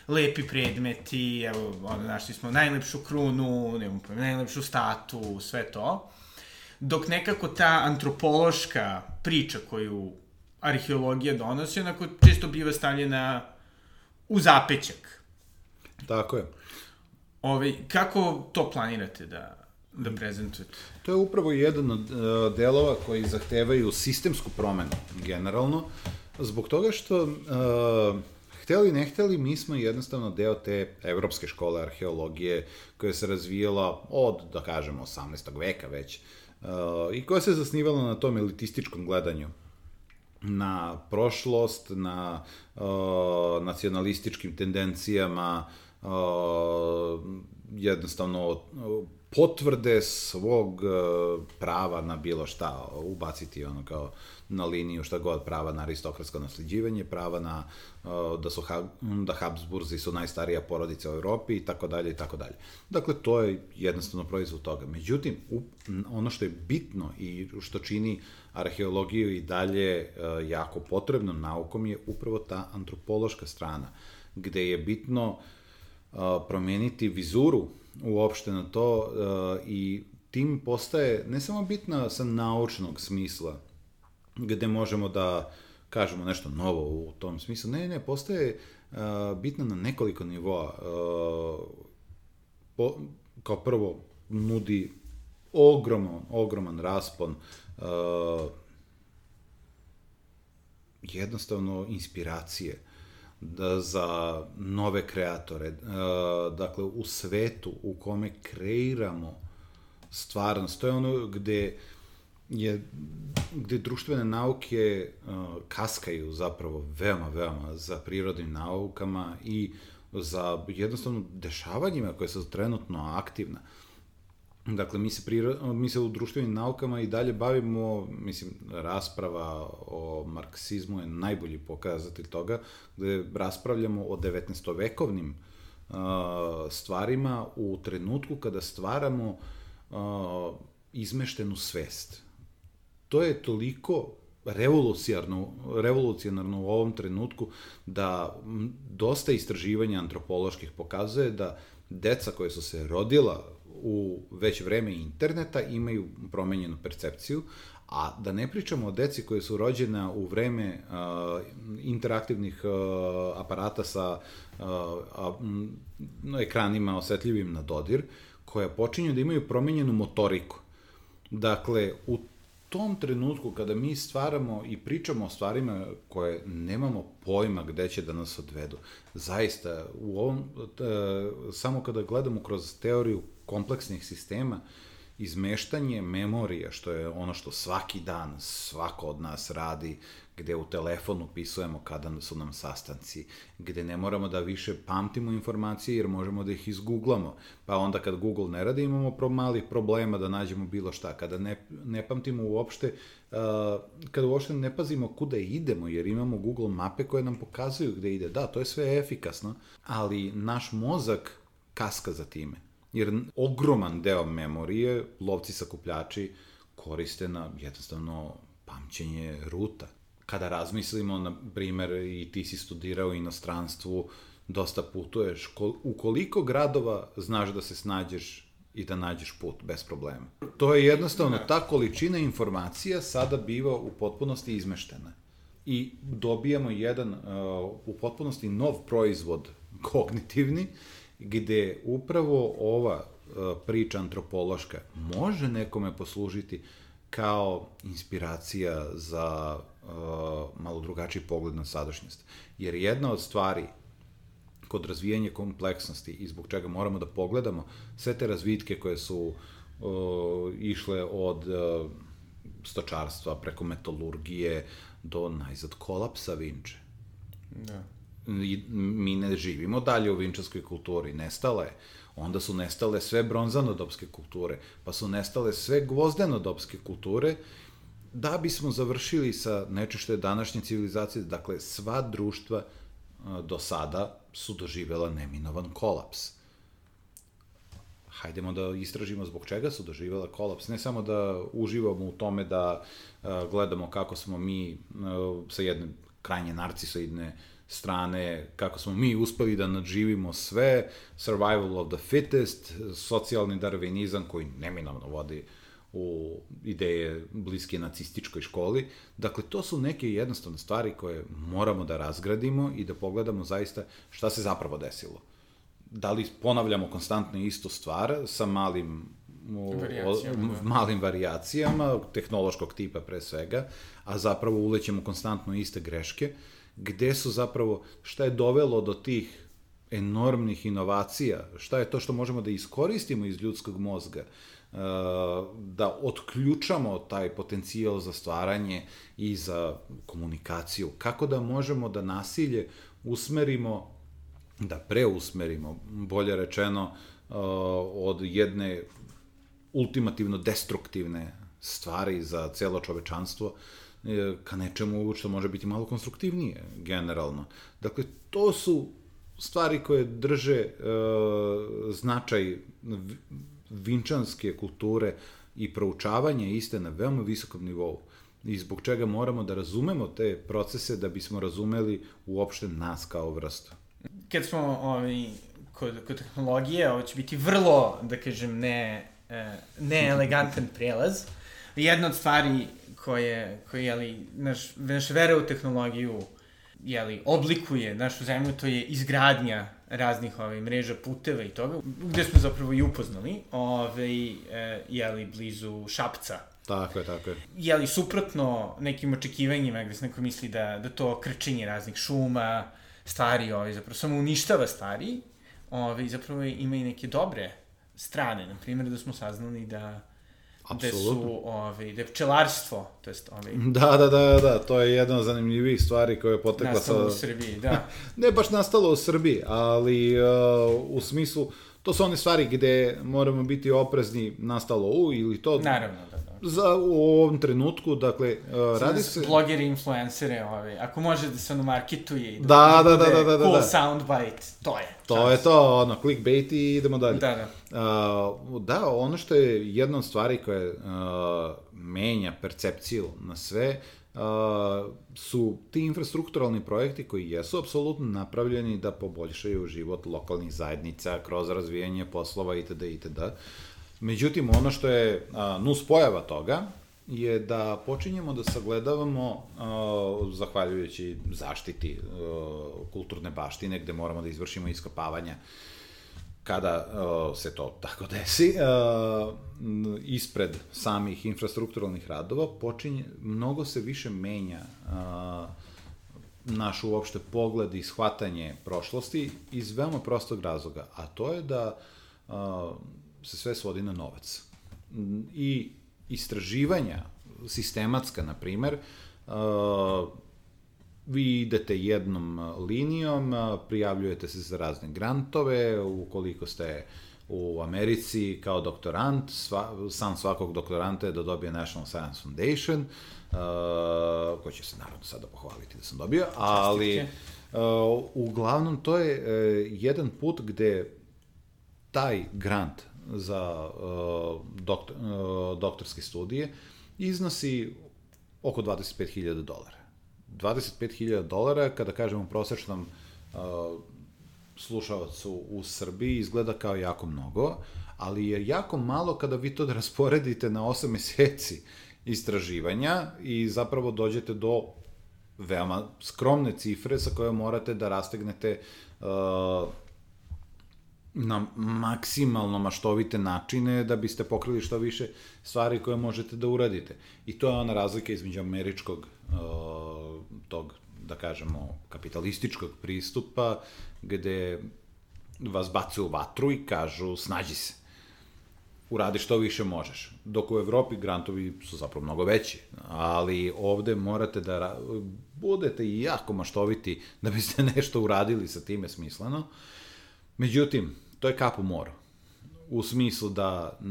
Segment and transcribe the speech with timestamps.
[0.08, 6.12] lepi predmeti, evo, ono, našli smo najlepšu krunu, nemam pojma, najlepšu statu, sve to.
[6.80, 10.12] Dok nekako ta antropološka priča koju
[10.62, 13.42] arheologija donosi, onako često biva stavljena
[14.30, 15.22] u zapećak.
[16.08, 16.46] Tako je.
[17.42, 19.63] Ove, kako to planirate da,
[19.98, 20.74] da prezentujete?
[21.04, 24.92] To je upravo jedan od uh, delova koji zahtevaju sistemsku promenu,
[25.26, 25.84] generalno,
[26.40, 28.20] zbog toga što, uh,
[28.62, 34.42] hteli ne hteli, mi smo jednostavno deo te evropske škole arheologije koja se razvijala od,
[34.54, 35.60] da kažemo, 18.
[35.60, 36.20] veka već,
[36.62, 36.68] uh,
[37.14, 39.48] i koja se zasnivala na tom elitističkom gledanju
[40.44, 42.44] na prošlost, na
[42.76, 42.82] uh,
[43.64, 45.66] nacionalističkim tendencijama,
[46.02, 46.10] uh,
[47.72, 48.62] jednostavno
[49.36, 50.88] potvrde svog e,
[51.60, 54.12] prava na bilo šta, ubaciti ono kao
[54.50, 57.64] na liniju šta god, prava na aristokratsko nasleđivanje, prava na
[58.04, 58.08] e,
[58.44, 58.64] da su
[59.02, 62.56] da Habsburzi su najstarija porodica u Evropi i tako dalje i tako dalje.
[62.90, 64.86] Dakle, to je jednostavno proizvod toga.
[64.86, 65.38] Međutim,
[66.12, 68.22] ono što je bitno i što čini
[68.54, 70.10] arheologiju i dalje e,
[70.48, 73.88] jako potrebnom naukom je upravo ta antropološka strana,
[74.36, 75.38] gde je bitno
[76.48, 77.68] promeniti vizuru
[78.02, 83.60] uopšte na to uh, i tim postaje ne samo bitna sa naučnog smisla,
[84.36, 85.52] gde možemo da
[85.90, 88.60] kažemo nešto novo u tom smislu, ne, ne, postaje
[88.92, 88.98] uh,
[89.38, 90.74] bitna na nekoliko nivoa.
[90.82, 91.68] Uh,
[92.76, 92.98] po,
[93.44, 94.92] kao prvo, nudi
[95.54, 97.36] ogroman, ogroman raspon
[97.78, 97.86] uh,
[101.02, 102.84] jednostavno inspiracije
[103.44, 105.68] da za nove kreatore.
[105.68, 105.74] E,
[106.58, 109.36] dakle, u svetu u kome kreiramo
[110.10, 111.78] stvarnost, to je ono gde
[112.50, 112.84] je
[113.56, 115.34] gde društvene nauke uh,
[115.68, 119.72] kaskaju zapravo veoma, veoma za prirodnim naukama i
[120.14, 123.60] za jednostavno dešavanjima koje su trenutno aktivna.
[123.60, 123.83] Uh,
[124.66, 130.24] Dakle, mi se, priro, mi se u društvenim naukama i dalje bavimo, mislim, rasprava o
[130.28, 132.62] marksizmu je najbolji pokazatelj toga,
[132.98, 135.34] gde raspravljamo o 19-vekovnim
[135.90, 135.96] uh,
[136.70, 139.38] stvarima u trenutku kada stvaramo
[139.90, 140.56] uh,
[140.94, 142.22] izmeštenu svest.
[143.10, 144.12] To je toliko
[144.46, 147.48] revolucionarno, revolucionarno u ovom trenutku
[147.86, 148.40] da
[148.90, 156.08] dosta istraživanja antropoloških pokazuje da deca koje su se rodila u već vreme interneta imaju
[156.32, 157.44] promenjenu percepciju,
[157.90, 161.42] a da ne pričamo o deci koje su rođena u vreme uh,
[161.84, 162.72] interaktivnih uh,
[163.40, 164.20] aparata sa
[164.60, 164.66] uh,
[165.16, 165.80] a, m,
[166.40, 168.04] ekranima osetljivim na dodir,
[168.46, 170.60] koja počinju da imaju promenjenu motoriku.
[171.32, 172.20] Dakle, u
[172.70, 178.14] tom trenutku kada mi stvaramo i pričamo o stvarima koje nemamo pojma gde će da
[178.14, 178.78] nas odvedu,
[179.14, 180.44] zaista u ovom,
[181.52, 184.62] samo kada gledamo kroz teoriju kompleksnih sistema,
[185.18, 190.00] izmeštanje memorije, što je ono što svaki dan svako od nas radi,
[190.38, 193.26] gde u telefonu pisujemo kada su nam sastanci,
[193.60, 198.20] gde ne moramo da više pamtimo informacije jer možemo da ih izgooglamo, pa onda kad
[198.20, 202.44] Google ne radi imamo pro malih problema da nađemo bilo šta, kada ne, ne pamtimo
[202.44, 202.94] uopšte,
[203.32, 203.38] uh,
[204.12, 208.30] kada uopšte ne pazimo kuda idemo jer imamo Google mape koje nam pokazuju gde ide,
[208.30, 211.38] da, to je sve efikasno, ali naš mozak
[211.74, 216.32] kaska za time jer ogroman deo memorije lovci sakupljači
[216.76, 219.88] koriste na jednostavno pamćenje ruta.
[220.26, 224.10] Kada razmislimo, na primer, i ti si studirao u inostranstvu,
[224.48, 225.50] dosta putuješ,
[225.84, 230.26] u koliko gradova znaš da se snađeš i da nađeš put bez problema.
[230.58, 235.14] To je jednostavno, ta količina informacija sada biva u potpunosti izmeštena.
[235.66, 237.20] I dobijamo jedan uh,
[237.86, 239.50] u potpunosti nov proizvod
[239.82, 240.68] kognitivni,
[241.24, 243.32] gde upravo ova e,
[243.66, 244.82] priča antropološka
[245.16, 246.62] može nekome poslužiti
[247.16, 249.90] kao inspiracija za uh,
[250.60, 252.26] malo drugačiji pogled na sadašnjost.
[252.58, 253.64] Jer jedna od stvari
[254.68, 257.66] kod razvijanja kompleksnosti i zbog čega moramo da pogledamo
[257.98, 261.92] sve te razvitke koje su uh, išle od uh,
[262.64, 264.66] stočarstva preko metalurgije
[265.04, 266.78] do najzad kolapsa Vinče.
[267.52, 267.84] Da
[268.26, 271.74] mi ne živimo dalje u vinčarskoj kulturi, nestala je.
[272.16, 277.36] Onda su nestale sve bronzanodopske kulture, pa su nestale sve gvozdenodopske kulture,
[278.14, 282.66] da bismo završili sa nečem što je današnje civilizacije, dakle, sva društva
[283.44, 286.32] do sada su doživela neminovan kolaps.
[288.08, 292.84] Hajdemo da istražimo zbog čega su doživela kolaps, ne samo da uživamo u tome da
[293.52, 294.78] gledamo kako smo mi
[295.50, 295.88] sa jedne
[296.22, 303.60] krajnje narcisoidne strane, kako smo mi uspeli da nadživimo sve, survival of the fittest, socijalni
[303.60, 305.46] darvinizam koji neminovno vodi uh,
[305.94, 308.88] u ideje bliske nacističkoj školi.
[309.18, 314.30] Dakle, to su neke jednostavne stvari koje moramo da razgradimo i da pogledamo zaista šta
[314.30, 315.22] se zapravo desilo.
[315.92, 319.06] Da li ponavljamo konstantno istu stvar sa malim
[319.50, 320.70] varijacijama, o, da.
[320.70, 323.68] malim varijacijama, tehnološkog tipa pre svega,
[324.04, 326.34] a zapravo ulećemo konstantno iste greške,
[326.76, 329.44] gde su zapravo, šta je dovelo do tih
[329.92, 334.26] enormnih inovacija, šta je to što možemo da iskoristimo iz ljudskog mozga,
[335.58, 338.82] da otključamo taj potencijal za stvaranje
[339.18, 340.90] i za komunikaciju.
[340.98, 342.70] Kako da možemo da nasilje
[343.04, 343.92] usmerimo,
[344.60, 346.96] da preusmerimo, bolje rečeno,
[347.94, 348.84] od jedne
[349.74, 353.83] ultimativno destruktivne stvari za celo čovečanstvo e,
[354.44, 357.46] ka nečemu što može biti malo konstruktivnije, generalno.
[357.82, 358.88] Dakle, to su
[359.40, 362.58] stvari koje drže uh, značaj
[363.70, 365.16] vinčanske kulture
[365.56, 368.00] i proučavanje iste na veoma visokom nivou
[368.44, 373.72] i zbog čega moramo da razumemo te procese da bismo razumeli uopšte nas kao vrstu.
[374.32, 375.26] Kad smo ovaj,
[375.74, 381.26] kod, kod tehnologije, ovo će biti vrlo, da kažem, ne, e, ne elegantan prelaz.
[381.76, 382.68] Jedna od stvari
[383.04, 386.20] koje, koje jeli, naš, naš vera u tehnologiju
[386.84, 392.40] jeli, oblikuje našu zemlju, to je izgradnja raznih ovaj, mreža puteva i toga, gde smo
[392.40, 396.40] zapravo i upoznali, ovaj, e, jeli, blizu Šapca.
[396.66, 397.36] Tako je, tako je.
[397.58, 402.64] Jeli, suprotno nekim očekivanjima, gde se neko misli da, da to krčenje raznih šuma,
[403.06, 405.22] stvari, ovaj, zapravo samo uništava stvari,
[405.72, 407.52] ovaj, zapravo ima i neke dobre
[407.96, 410.13] strane, na primjer da smo saznali da
[410.70, 413.54] gde su, ovaj, gde pčelarstvo, to jest, ovaj...
[413.80, 417.04] Da, da, da, da, to je jedna od zanimljivih stvari koja je potekla nastalo sa...
[417.04, 417.88] Nastalo u Srbiji, da.
[418.24, 420.28] ne baš nastalo u Srbiji, ali uh,
[420.90, 421.52] u smislu,
[421.84, 425.60] to su one stvari gde moramo biti oprezni nastalo u ili to...
[425.60, 426.33] Naravno, da, da.
[426.46, 429.22] Za, u ovom trenutku, dakle, uh, radi se...
[429.28, 433.24] Blogeri, influencere, ovaj, ako može da se ono marketuje i da, da, da, da, da,
[433.24, 433.62] da, da, cool da.
[433.62, 434.88] soundbite, to je.
[435.08, 435.32] To čas.
[435.32, 437.20] je to, ono, clickbait i idemo dalje.
[437.20, 438.38] Da, da.
[438.52, 443.82] Uh, da, ono što je jedna od stvari koja uh, menja percepciju na sve,
[444.14, 444.20] uh,
[445.16, 452.06] su ti infrastrukturalni projekti koji jesu apsolutno napravljeni da poboljšaju život lokalnih zajednica kroz razvijanje
[452.06, 452.82] poslova itd.
[452.82, 453.20] itd.
[454.04, 456.68] Međutim, ono što je uh, nus pojava toga
[457.08, 464.68] je da počinjemo da sagledavamo, uh, zahvaljujući zaštiti uh, kulturne baštine, gde moramo da izvršimo
[464.68, 465.36] iskopavanja
[466.44, 466.88] kada
[467.36, 468.54] se to tako desi,
[470.02, 474.92] ispred samih infrastrukturalnih radova, počinje, mnogo se više menja uh,
[476.46, 481.78] naš uopšte pogled i shvatanje prošlosti iz veoma prostog razloga, a to je da
[483.24, 484.44] se sve svodi na novac.
[485.34, 485.72] I
[486.10, 487.04] istraživanja
[487.48, 488.78] sistematska, na primer,
[491.06, 493.34] vi idete jednom linijom,
[493.70, 496.86] prijavljujete se za razne grantove, ukoliko ste
[497.30, 504.44] u Americi kao doktorant, sva, san svakog doktoranta je da dobije National Science Foundation, uh,
[504.44, 507.60] ko će se naravno sada pohvaliti da sam dobio, ali uh,
[508.14, 510.92] uglavnom to je uh, jedan put gde
[511.92, 516.54] taj grant za uh, doktor, uh, doktorske studije
[516.98, 517.76] iznosi
[518.44, 519.78] oko 25.000 dolara.
[520.38, 522.82] 25.000 dolara, kada kažemo prosečnom
[523.34, 523.40] uh,
[524.56, 527.58] slušavacu u Srbiji, izgleda kao jako mnogo,
[527.98, 531.62] ali je jako malo kada vi to da rasporedite na 8 meseci
[532.06, 534.64] istraživanja i zapravo dođete do
[535.38, 538.60] veoma skromne cifre sa koje morate da rastegnete
[539.00, 539.08] uh,
[541.14, 545.08] na maksimalno maštovite načine da biste pokrili što više
[545.44, 546.96] stvari koje možete da uradite.
[547.26, 550.74] I to je ona razlika između američkog uh, tog,
[551.06, 553.62] da kažemo, kapitalističkog pristupa,
[554.02, 554.60] gde
[555.40, 557.74] vas bace u vatru i kažu snađi se.
[558.90, 560.16] uradi što više možeš.
[560.26, 564.80] Dok u Evropi grantovi su zapravo mnogo veći, ali ovde morate da
[565.36, 569.48] budete jako maštoviti da biste nešto uradili sa time smisleno.
[570.38, 571.92] Međutim, to je kap u moru.
[572.70, 573.86] U smislu da e,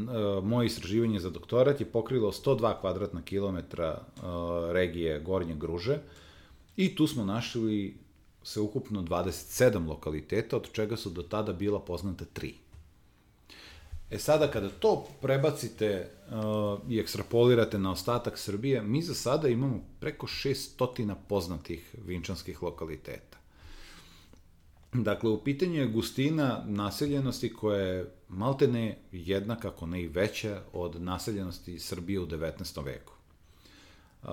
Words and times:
moje 0.45 0.66
istraživanje 0.66 1.20
za 1.20 1.30
doktorat 1.30 1.80
je 1.80 1.87
pokrilo 1.87 2.33
102 2.33 2.80
kvadratna 2.80 3.22
kilometra 3.22 3.89
e, 3.89 4.20
regije 4.72 5.20
Gornje 5.20 5.55
Gruže 5.55 5.99
i 6.76 6.95
tu 6.97 7.07
smo 7.07 7.24
našli 7.24 7.97
se 8.43 8.61
ukupno 8.61 9.03
27 9.03 9.89
lokaliteta, 9.89 10.57
od 10.57 10.72
čega 10.72 10.97
su 10.97 11.11
do 11.11 11.22
tada 11.22 11.53
bila 11.53 11.80
poznata 11.80 12.24
tri. 12.24 12.55
E 14.11 14.18
sada, 14.18 14.51
kada 14.51 14.68
to 14.68 15.07
prebacite 15.20 16.11
uh, 16.28 16.91
i 16.91 16.99
ekstrapolirate 16.99 17.78
na 17.78 17.91
ostatak 17.91 18.39
Srbije, 18.39 18.83
mi 18.83 19.03
za 19.03 19.14
sada 19.14 19.49
imamo 19.49 19.80
preko 20.01 20.26
600 20.26 21.14
poznatih 21.28 21.95
vinčanskih 22.05 22.62
lokaliteta. 22.62 23.41
Dakle, 24.93 25.30
u 25.30 25.45
pitanju 25.45 25.80
je 25.80 25.86
gustina 25.86 26.64
naseljenosti 26.66 27.53
koja 27.53 27.78
je 27.78 28.14
maltene 28.28 28.99
jednaka, 29.12 29.68
ako 29.68 29.86
ne 29.86 30.03
i 30.03 30.09
veća, 30.09 30.61
od 30.72 31.03
naseljenosti 31.03 31.78
Srbije 31.78 32.20
u 32.20 32.26
19. 32.26 32.84
veku. 32.84 33.12
Uh, 34.22 34.28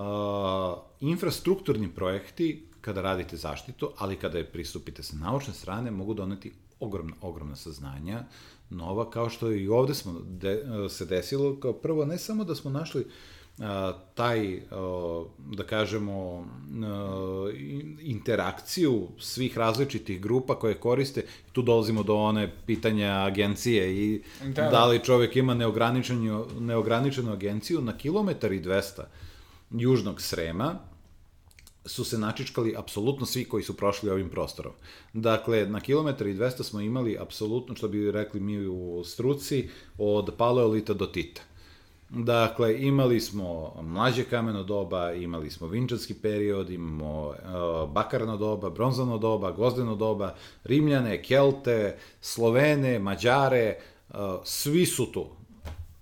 infrastrukturni 1.00 1.88
projekti, 1.94 2.66
kada 2.80 3.02
radite 3.02 3.36
zaštitu, 3.36 3.90
ali 3.98 4.16
kada 4.16 4.38
je 4.38 4.52
pristupite 4.52 5.02
sa 5.02 5.16
naučne 5.16 5.54
strane, 5.54 5.90
mogu 5.90 6.14
doneti 6.14 6.52
ogromna, 6.80 7.14
ogromna 7.20 7.56
saznanja, 7.56 8.24
nova, 8.70 9.10
kao 9.10 9.30
što 9.30 9.52
i 9.52 9.68
ovde 9.68 9.94
smo 9.94 10.20
de, 10.28 10.64
se 10.90 11.06
desilo, 11.06 11.56
kao 11.60 11.72
prvo, 11.72 12.04
ne 12.04 12.18
samo 12.18 12.44
da 12.44 12.54
smo 12.54 12.70
našli 12.70 13.00
a, 13.00 13.08
taj, 14.14 14.60
da 15.38 15.62
kažemo, 15.66 16.46
a, 16.84 17.50
interakciju 18.00 19.08
svih 19.18 19.58
različitih 19.58 20.20
grupa 20.20 20.54
koje 20.54 20.74
koriste, 20.74 21.24
tu 21.52 21.62
dolazimo 21.62 22.02
do 22.02 22.14
one 22.14 22.52
pitanja 22.66 23.24
agencije 23.26 23.96
i 23.96 24.22
da, 24.44 24.62
da. 24.62 24.70
da 24.70 24.86
li 24.86 25.04
čovek 25.04 25.36
ima 25.36 25.54
neograničenu, 25.54 26.46
neograničenu 26.60 27.32
agenciju 27.32 27.80
na 27.80 27.98
kilometar 27.98 28.52
i 28.52 28.60
200 28.60 29.02
južnog 29.70 30.20
Srema, 30.20 30.74
su 31.86 32.04
se 32.04 32.18
načičkali 32.18 32.74
apsolutno 32.76 33.26
svi 33.26 33.44
koji 33.44 33.62
su 33.62 33.76
prošli 33.76 34.10
ovim 34.10 34.28
prostorom. 34.28 34.72
Dakle, 35.12 35.66
na 35.66 35.80
kilometar 35.80 36.26
i 36.26 36.34
200 36.34 36.62
smo 36.62 36.80
imali 36.80 37.18
apsolutno, 37.20 37.74
što 37.74 37.88
bi 37.88 38.10
rekli 38.10 38.40
mi 38.40 38.66
u 38.66 39.04
struci, 39.04 39.68
od 39.98 40.34
paleolita 40.38 40.94
do 40.94 41.06
Tita. 41.06 41.42
Dakle, 42.10 42.80
imali 42.80 43.20
smo 43.20 43.74
mlađe 43.82 44.24
kameno 44.24 44.62
doba, 44.62 45.12
imali 45.12 45.50
smo 45.50 45.66
vinčanski 45.66 46.14
period, 46.14 46.70
imamo 46.70 47.28
uh, 47.28 47.34
bakarno 47.90 48.36
doba, 48.36 48.70
bronzano 48.70 49.18
doba, 49.18 49.52
gozdeno 49.52 49.96
doba, 49.96 50.34
Rimljane, 50.64 51.22
Kelte, 51.22 51.98
Slovene, 52.20 52.98
Mađare, 52.98 53.76
uh, 54.08 54.16
svi 54.44 54.86
su 54.86 55.12
tu. 55.12 55.26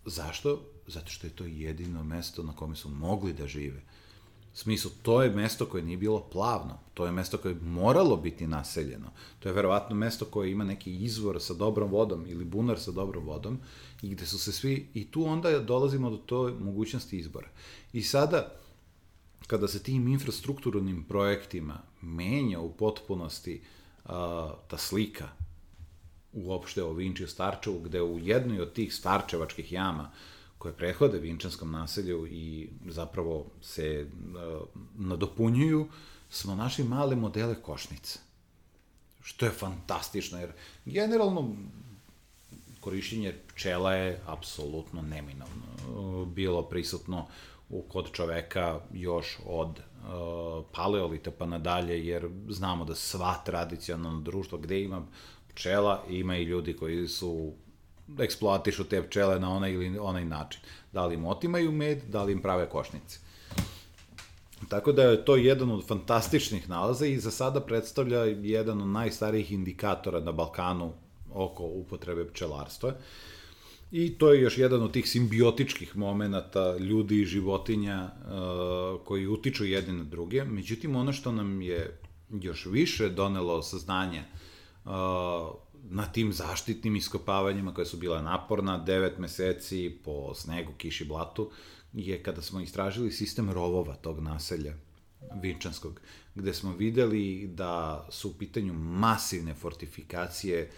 Zašto? 0.04 0.60
Zato 0.86 1.10
što 1.10 1.26
je 1.26 1.30
to 1.30 1.44
jedino 1.44 2.04
mesto 2.04 2.42
na 2.42 2.52
kome 2.56 2.76
su 2.76 2.88
mogli 2.88 3.32
da 3.32 3.46
žive 3.46 3.87
smislu, 4.52 4.90
to 5.02 5.22
je 5.22 5.30
mesto 5.30 5.66
koje 5.66 5.82
nije 5.82 5.96
bilo 5.96 6.20
plavno, 6.20 6.78
to 6.94 7.06
je 7.06 7.12
mesto 7.12 7.38
koje 7.38 7.52
je 7.52 7.60
moralo 7.60 8.16
biti 8.16 8.46
naseljeno, 8.46 9.10
to 9.38 9.48
je 9.48 9.52
verovatno 9.52 9.96
mesto 9.96 10.24
koje 10.24 10.50
ima 10.50 10.64
neki 10.64 10.96
izvor 10.96 11.42
sa 11.42 11.54
dobrom 11.54 11.90
vodom 11.90 12.26
ili 12.26 12.44
bunar 12.44 12.80
sa 12.80 12.90
dobrom 12.90 13.24
vodom 13.24 13.58
i 14.02 14.08
gde 14.08 14.26
su 14.26 14.38
se 14.38 14.52
svi, 14.52 14.88
i 14.94 15.10
tu 15.10 15.24
onda 15.24 15.58
dolazimo 15.58 16.10
do 16.10 16.16
toj 16.16 16.52
mogućnosti 16.52 17.18
izbora. 17.18 17.48
I 17.92 18.02
sada, 18.02 18.52
kada 19.46 19.68
se 19.68 19.82
tim 19.82 20.08
infrastrukturnim 20.08 21.04
projektima 21.04 21.78
menja 22.02 22.60
u 22.60 22.72
potpunosti 22.72 23.62
a, 24.04 24.52
ta 24.68 24.78
slika 24.78 25.28
uopšte 26.32 26.82
o 26.82 26.92
Vinčiju 26.92 27.28
Starčevu, 27.28 27.80
gde 27.80 28.02
u 28.02 28.18
jednoj 28.18 28.60
od 28.60 28.72
tih 28.72 28.94
starčevačkih 28.94 29.72
jama 29.72 30.10
koje 30.58 30.74
prethode 30.76 31.18
Vinčanskom 31.18 31.70
naselju 31.70 32.26
i 32.26 32.68
zapravo 32.86 33.46
se 33.62 34.06
uh, 34.06 34.68
nadopunjuju, 34.96 35.88
smo 36.30 36.54
našli 36.54 36.84
male 36.84 37.16
modele 37.16 37.62
košnica. 37.62 38.18
Što 39.20 39.46
je 39.46 39.52
fantastično, 39.52 40.40
jer 40.40 40.52
generalno 40.84 41.54
korišćenje 42.80 43.34
pčela 43.48 43.94
je 43.94 44.20
apsolutno 44.26 45.02
neminovno. 45.02 46.24
Bilo 46.24 46.62
prisutno 46.62 47.26
kod 47.88 48.12
čoveka 48.12 48.80
još 48.92 49.38
od 49.46 49.68
uh, 49.68 50.64
paleolita 50.72 51.30
pa 51.30 51.46
nadalje, 51.46 52.06
jer 52.06 52.28
znamo 52.48 52.84
da 52.84 52.94
sva 52.94 53.42
tradicionalno 53.44 54.20
društvo 54.20 54.58
gde 54.58 54.82
ima 54.82 55.06
pčela, 55.48 56.04
ima 56.08 56.36
i 56.36 56.44
ljudi 56.44 56.76
koji 56.76 57.08
su 57.08 57.52
eksploatišu 58.18 58.84
te 58.84 59.02
pčele 59.02 59.40
na 59.40 59.52
onaj 59.52 59.72
ili 59.72 59.98
onaj 59.98 60.24
način. 60.24 60.60
Da 60.92 61.06
li 61.06 61.14
im 61.14 61.24
otimaju 61.24 61.72
med, 61.72 62.02
da 62.08 62.22
li 62.22 62.32
im 62.32 62.42
prave 62.42 62.68
košnice. 62.68 63.18
Tako 64.68 64.92
da 64.92 65.02
je 65.02 65.24
to 65.24 65.36
jedan 65.36 65.70
od 65.70 65.86
fantastičnih 65.86 66.68
nalaza 66.68 67.06
i 67.06 67.18
za 67.18 67.30
sada 67.30 67.60
predstavlja 67.60 68.24
jedan 68.24 68.82
od 68.82 68.88
najstarijih 68.88 69.52
indikatora 69.52 70.20
na 70.20 70.32
Balkanu 70.32 70.92
oko 71.34 71.62
upotrebe 71.64 72.24
pčelarstva. 72.24 72.94
I 73.92 74.18
to 74.18 74.32
je 74.32 74.42
još 74.42 74.58
jedan 74.58 74.82
od 74.82 74.92
tih 74.92 75.08
simbiotičkih 75.08 75.96
momenta 75.96 76.76
ljudi 76.76 77.20
i 77.20 77.26
životinja 77.26 78.10
uh, 78.10 79.04
koji 79.04 79.26
utiču 79.26 79.64
jedni 79.64 79.92
na 79.92 80.04
druge. 80.04 80.44
Međutim, 80.44 80.96
ono 80.96 81.12
što 81.12 81.32
nam 81.32 81.62
je 81.62 82.00
još 82.30 82.66
više 82.66 83.08
donelo 83.08 83.62
saznanje 83.62 84.24
uh, 84.84 84.90
na 85.90 86.06
tim 86.06 86.32
zaštitnim 86.32 86.96
iskopavanjima 86.96 87.74
koje 87.74 87.86
su 87.86 87.96
bila 87.96 88.22
naporna, 88.22 88.84
9 88.86 89.18
meseci 89.18 89.98
po 90.04 90.34
snegu, 90.34 90.72
kiši, 90.78 91.04
blatu, 91.04 91.50
je 91.92 92.22
kada 92.22 92.42
smo 92.42 92.60
istražili 92.60 93.12
sistem 93.12 93.50
rovova 93.50 93.94
tog 93.94 94.20
naselja 94.20 94.74
Vinčanskog, 95.42 96.00
gde 96.34 96.54
smo 96.54 96.72
videli 96.72 97.46
da 97.46 98.06
su 98.10 98.28
u 98.28 98.32
pitanju 98.32 98.72
masivne 98.74 99.54
fortifikacije 99.54 100.70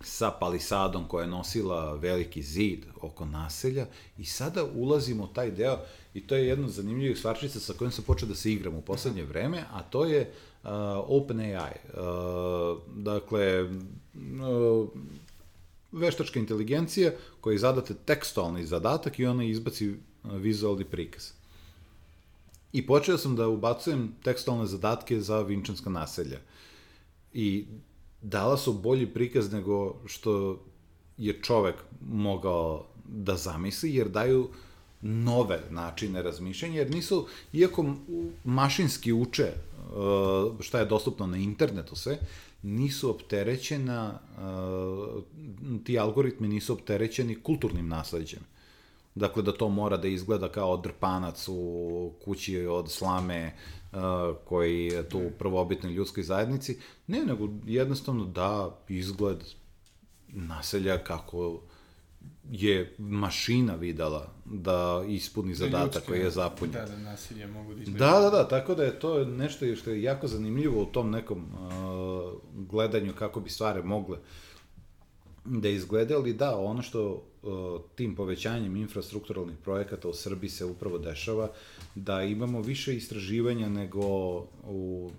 sa 0.00 0.30
palisadom 0.30 1.08
koja 1.08 1.22
je 1.22 1.30
nosila 1.30 1.94
veliki 1.94 2.42
zid 2.42 2.84
oko 3.00 3.24
naselja 3.24 3.86
i 4.18 4.24
sada 4.24 4.64
ulazimo 4.64 5.24
u 5.24 5.26
taj 5.26 5.50
deo 5.50 5.78
i 6.14 6.26
to 6.26 6.36
je 6.36 6.46
jedna 6.46 6.66
od 6.66 6.72
zanimljivih 6.72 7.18
stvarčica 7.18 7.60
sa 7.60 7.72
kojom 7.72 7.92
sam 7.92 8.04
počeo 8.04 8.28
da 8.28 8.34
se 8.34 8.52
igram 8.52 8.74
u 8.74 8.82
poslednje 8.82 9.24
vreme, 9.24 9.64
a 9.72 9.82
to 9.82 10.04
je 10.04 10.32
uh, 10.68 11.04
OpenAI. 11.08 11.72
Uh, 11.94 12.78
dakle, 12.96 13.62
uh, 13.64 14.88
veštačka 15.92 16.38
inteligencija 16.38 17.12
koja 17.40 17.58
zadate 17.58 17.94
tekstualni 17.94 18.66
zadatak 18.66 19.18
i 19.18 19.26
ona 19.26 19.44
izbaci 19.44 19.94
vizualni 20.24 20.84
prikaz. 20.84 21.30
I 22.72 22.86
počeo 22.86 23.18
sam 23.18 23.36
da 23.36 23.48
ubacujem 23.48 24.14
tekstualne 24.22 24.66
zadatke 24.66 25.20
za 25.20 25.40
vinčanska 25.40 25.90
naselja. 25.90 26.38
I 27.32 27.66
dala 28.22 28.56
su 28.56 28.72
bolji 28.72 29.06
prikaz 29.06 29.52
nego 29.52 29.96
što 30.06 30.60
je 31.16 31.40
čovek 31.42 31.74
mogao 32.10 32.86
da 33.08 33.36
zamisli, 33.36 33.94
jer 33.94 34.08
daju 34.08 34.48
nove 35.00 35.60
načine 35.70 36.22
razmišljanja, 36.22 36.78
jer 36.78 36.90
nisu, 36.90 37.26
iako 37.52 37.94
mašinski 38.44 39.12
uče 39.12 39.52
uh, 39.54 39.67
šta 40.60 40.78
je 40.78 40.84
dostupno 40.84 41.26
na 41.26 41.36
internetu 41.36 41.96
sve, 41.96 42.18
nisu 42.62 43.10
opterećena, 43.10 44.20
uh, 44.36 45.22
ti 45.84 45.98
algoritmi 45.98 46.48
nisu 46.48 46.72
opterećeni 46.72 47.42
kulturnim 47.42 47.88
nasledđem. 47.88 48.40
Dakle, 49.14 49.42
da 49.42 49.52
to 49.52 49.68
mora 49.68 49.96
da 49.96 50.08
izgleda 50.08 50.48
kao 50.48 50.76
drpanac 50.76 51.48
u 51.48 52.12
kući 52.24 52.66
od 52.66 52.90
slame 52.90 53.52
uh, 53.92 53.98
koji 54.44 54.86
je 54.86 55.08
tu 55.08 55.18
u 55.18 55.30
prvobitnoj 55.38 55.92
ljudskoj 55.92 56.22
zajednici. 56.22 56.78
Ne, 57.06 57.24
nego 57.24 57.48
jednostavno 57.66 58.24
da 58.24 58.78
izgled 58.88 59.44
naselja 60.28 60.98
kako 60.98 61.60
je 62.50 62.94
mašina 62.98 63.74
videla 63.74 64.32
da 64.44 65.04
ispuni 65.08 65.52
da 65.52 65.56
zadatak 65.56 66.04
koji 66.06 66.20
je 66.20 66.30
zapunjen. 66.30 66.72
Da, 66.72 66.84
da 66.84 66.96
nasilje 66.96 67.46
mogu 67.46 67.74
da 67.74 67.82
izgleda. 67.82 68.10
Da, 68.10 68.20
da, 68.20 68.30
da, 68.30 68.48
tako 68.48 68.74
da 68.74 68.84
je 68.84 69.00
to 69.00 69.24
nešto 69.24 69.76
što 69.76 69.90
je 69.90 70.02
jako 70.02 70.26
zanimljivo 70.26 70.82
u 70.82 70.86
tom 70.86 71.10
nekom 71.10 71.38
uh, 71.38 72.32
gledanju 72.54 73.12
kako 73.12 73.40
bi 73.40 73.50
stvari 73.50 73.82
mogle 73.82 74.18
da 75.44 75.68
izglede, 75.68 76.14
ali 76.14 76.32
da, 76.32 76.58
ono 76.58 76.82
što 76.82 77.10
uh, 77.42 77.80
tim 77.94 78.14
povećanjem 78.14 78.76
infrastrukturalnih 78.76 79.56
projekata 79.64 80.08
u 80.08 80.14
Srbiji 80.14 80.50
se 80.50 80.64
upravo 80.64 80.98
dešava, 80.98 81.50
da 81.94 82.22
imamo 82.22 82.60
više 82.60 82.96
istraživanja 82.96 83.68
nego 83.68 84.00
u 84.64 85.10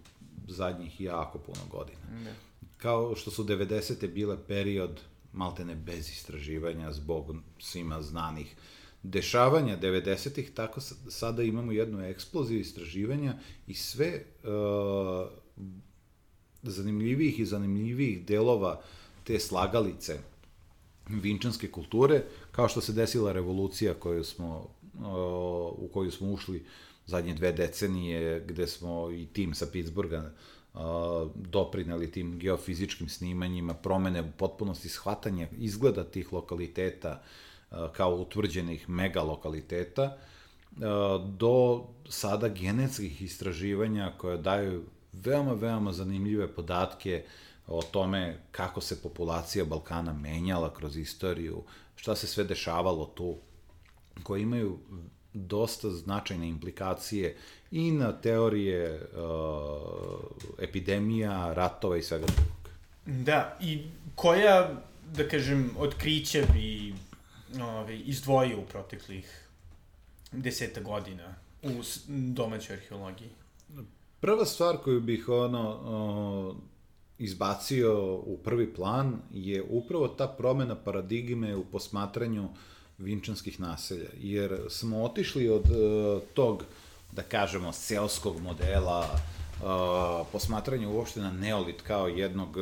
zadnjih 0.48 1.02
jako 1.02 1.38
puno 1.38 1.62
godina. 1.72 2.00
Ne. 2.24 2.34
Kao 2.78 3.16
što 3.16 3.32
su 3.32 3.44
90. 3.44 4.14
bile 4.14 4.38
period 4.48 5.02
maltene 5.34 5.76
bez 5.76 6.10
istraživanja 6.10 6.94
zbog 6.94 7.36
svima 7.60 8.02
znanih 8.02 8.56
dešavanja 9.04 9.78
90-ih, 9.78 10.52
tako 10.54 10.82
sada 11.10 11.44
imamo 11.44 11.72
jednu 11.72 12.06
eksploziju 12.06 12.60
istraživanja 12.60 13.38
i 13.68 13.74
sve 13.74 14.24
uh, 14.44 15.30
zanimljivijih 16.64 17.40
i 17.40 17.46
zanimljivijih 17.46 18.26
delova 18.26 18.82
te 19.24 19.40
slagalice 19.40 20.20
vinčanske 21.10 21.72
kulture, 21.72 22.24
kao 22.52 22.68
što 22.68 22.82
se 22.82 22.94
desila 22.94 23.32
revolucija 23.32 23.94
koju 23.94 24.24
smo, 24.24 24.58
uh, 24.58 25.04
u 25.78 25.90
koju 25.94 26.12
smo 26.12 26.32
ušli 26.32 26.66
zadnje 27.06 27.34
dve 27.34 27.52
decenije, 27.52 28.46
gde 28.48 28.68
smo 28.68 29.12
i 29.12 29.26
tim 29.26 29.54
sa 29.54 29.66
Pittsburgha 29.72 30.32
doprinali 31.36 32.12
tim 32.12 32.40
geofizičkim 32.40 33.10
snimanjima, 33.10 33.74
promene 33.74 34.22
u 34.22 34.32
potpunosti 34.38 34.90
shvatanja 34.90 35.48
izgleda 35.58 36.04
tih 36.04 36.34
lokaliteta 36.34 37.22
kao 37.94 38.16
utvrđenih 38.16 38.90
megalokaliteta, 38.90 40.18
do 41.26 41.84
sada 42.10 42.48
genetskih 42.48 43.22
istraživanja 43.22 44.14
koje 44.18 44.38
daju 44.38 44.84
veoma, 45.14 45.54
veoma 45.54 45.92
zanimljive 45.92 46.48
podatke 46.56 47.24
o 47.68 47.82
tome 47.82 48.40
kako 48.52 48.82
se 48.82 49.02
populacija 49.02 49.66
Balkana 49.66 50.14
menjala 50.14 50.74
kroz 50.74 50.98
istoriju, 50.98 51.64
šta 51.96 52.16
se 52.16 52.28
sve 52.28 52.44
dešavalo 52.44 53.06
tu, 53.06 53.38
koje 54.24 54.42
imaju 54.42 54.78
dosta 55.34 55.90
značajne 55.90 56.50
implikacije 56.50 57.38
i 57.72 57.92
na 57.92 58.12
teorije 58.12 59.02
uh, 59.02 60.20
epidemija, 60.60 61.54
ratova 61.54 61.98
i 61.98 62.04
svega 62.04 62.26
drugog. 62.26 62.60
Da, 63.06 63.58
i 63.62 63.84
koja, 64.16 64.82
da 65.14 65.28
kažem, 65.28 65.72
otkriće 65.78 66.44
bi 66.54 66.94
ovaj, 67.62 68.02
izdvojio 68.06 68.60
u 68.60 68.66
proteklih 68.66 69.48
deseta 70.32 70.82
godina 70.82 71.36
u 71.64 71.70
domaćoj 72.08 72.76
arheologiji? 72.76 73.30
Prva 74.20 74.46
stvar 74.46 74.78
koju 74.78 75.02
bih 75.02 75.30
ono, 75.30 75.70
o, 75.70 76.56
izbacio 77.18 78.16
u 78.16 78.38
prvi 78.44 78.74
plan 78.74 79.22
je 79.34 79.64
upravo 79.70 80.08
ta 80.08 80.28
promena 80.28 80.76
paradigme 80.76 81.56
u 81.56 81.66
posmatranju 81.66 82.50
vinčanskih 82.98 83.60
naselja, 83.60 84.10
jer 84.18 84.60
smo 84.70 85.04
otišli 85.04 85.50
od 85.50 85.64
uh, 85.72 86.22
tog, 86.34 86.64
da 87.12 87.22
kažemo, 87.22 87.72
seoskog 87.74 88.42
modela, 88.42 89.00
uh, 89.10 90.28
posmatranja 90.32 90.90
uopšte 90.90 91.22
na 91.22 91.32
neolit 91.32 91.82
kao 91.82 92.08
jednog, 92.08 92.58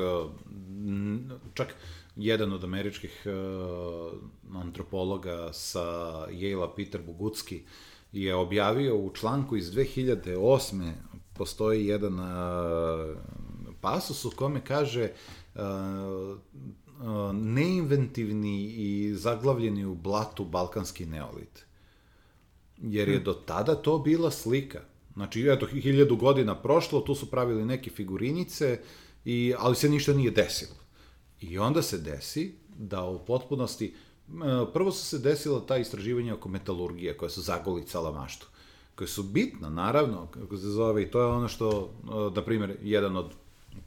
čak 1.54 1.76
jedan 2.16 2.54
od 2.54 2.64
američkih 2.64 3.26
uh, 3.26 4.62
antropologa 4.62 5.54
sa 5.54 5.86
Yale-a, 6.30 6.76
Peter 6.76 7.02
Bugutski, 7.02 7.64
je 8.12 8.36
objavio 8.36 8.98
u 8.98 9.12
članku 9.14 9.58
iz 9.58 9.72
2008 9.72 10.92
postoji 11.34 11.86
jedan 11.86 12.20
uh, 12.20 13.18
pasus 13.82 14.26
u 14.26 14.32
kome 14.36 14.66
kaže 14.66 15.12
uh, 15.56 15.62
neinventivni 17.34 18.64
i 18.64 19.14
zaglavljeni 19.14 19.86
u 19.86 19.96
blatu 19.96 20.46
balkanski 20.46 21.06
neolit. 21.06 21.67
Jer 22.82 23.10
je 23.10 23.20
do 23.20 23.34
tada 23.34 23.76
to 23.76 23.98
bila 24.00 24.32
slika. 24.32 24.82
Znači, 25.14 25.48
eto, 25.50 25.66
hiljadu 25.66 26.16
godina 26.16 26.56
prošlo, 26.56 27.02
tu 27.02 27.16
su 27.16 27.32
pravili 27.32 27.66
neke 27.66 27.90
figurinice, 27.90 28.80
i, 29.26 29.54
ali 29.58 29.76
se 29.76 29.90
ništa 29.90 30.14
nije 30.14 30.32
desilo. 30.32 30.76
I 31.42 31.58
onda 31.58 31.82
se 31.82 31.98
desi 31.98 32.56
da 32.78 33.04
u 33.04 33.26
potpunosti, 33.26 33.94
prvo 34.74 34.92
su 34.92 35.06
se 35.06 35.20
desila 35.20 35.66
ta 35.66 35.78
istraživanja 35.78 36.34
oko 36.34 36.50
metalurgije, 36.50 37.18
koja 37.18 37.30
su 37.30 37.42
zagolicala 37.42 38.12
maštu 38.12 38.48
koje 38.98 39.08
su 39.08 39.24
bitna, 39.24 39.70
naravno, 39.70 40.28
kako 40.32 40.58
se 40.58 40.68
zove, 40.68 41.04
i 41.04 41.12
to 41.12 41.20
je 41.20 41.26
ono 41.26 41.48
što, 41.48 41.94
na 42.36 42.42
primjer, 42.42 42.78
jedan 42.84 43.18
od 43.18 43.26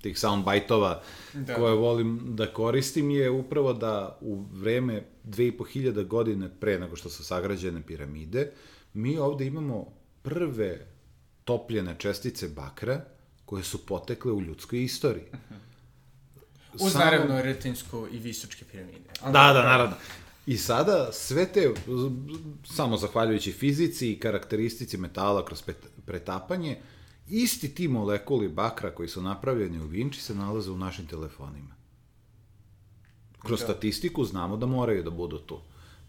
tih 0.03 0.19
soundbite-ova 0.19 1.03
da. 1.35 1.55
koje 1.55 1.75
volim 1.75 2.21
da 2.23 2.47
koristim 2.47 3.11
je 3.11 3.31
upravo 3.31 3.73
da 3.73 4.19
u 4.21 4.45
vreme 4.53 5.07
2500 5.25 6.07
godine 6.07 6.51
pre 6.61 6.79
nego 6.79 6.97
što 6.97 7.09
su 7.11 7.25
sagrađene 7.25 7.83
piramide, 7.87 8.53
mi 8.93 9.19
ovde 9.19 9.47
imamo 9.47 9.87
prve 10.23 10.87
topljene 11.45 11.97
čestice 11.99 12.49
bakra 12.49 13.05
koje 13.45 13.65
su 13.65 13.87
potekle 13.87 14.33
u 14.33 14.41
ljudskoj 14.43 14.83
istoriji. 14.83 15.27
Uz 16.75 16.93
Samo... 16.93 17.05
naravno 17.05 17.43
retinsku 17.43 18.07
i 18.13 18.19
visočke 18.19 18.65
piramide. 18.65 19.11
Ali 19.21 19.33
da, 19.33 19.53
da, 19.53 19.63
naravno. 19.63 19.97
I 20.47 20.57
sada 20.57 21.13
sve 21.13 21.47
te, 21.53 21.75
samo 22.65 22.97
zahvaljujući 22.97 23.53
fizici 23.53 24.13
i 24.13 24.19
karakteristici 24.19 24.97
metala 24.97 25.45
kroz 25.45 25.63
pretapanje, 26.07 26.81
isti 27.29 27.75
ti 27.75 27.89
molekuli 27.89 28.49
bakra 28.49 28.95
koji 28.95 29.09
su 29.09 29.23
napravljeni 29.23 29.81
u 29.81 29.87
Vinči 29.87 30.23
se 30.23 30.35
nalaze 30.35 30.71
u 30.71 30.79
našim 30.79 31.07
telefonima. 31.07 31.75
Kroz 33.39 33.61
da. 33.61 33.65
statistiku 33.65 34.25
znamo 34.25 34.57
da 34.57 34.67
moraju 34.67 35.03
da 35.03 35.11
budu 35.11 35.39
tu. 35.39 35.61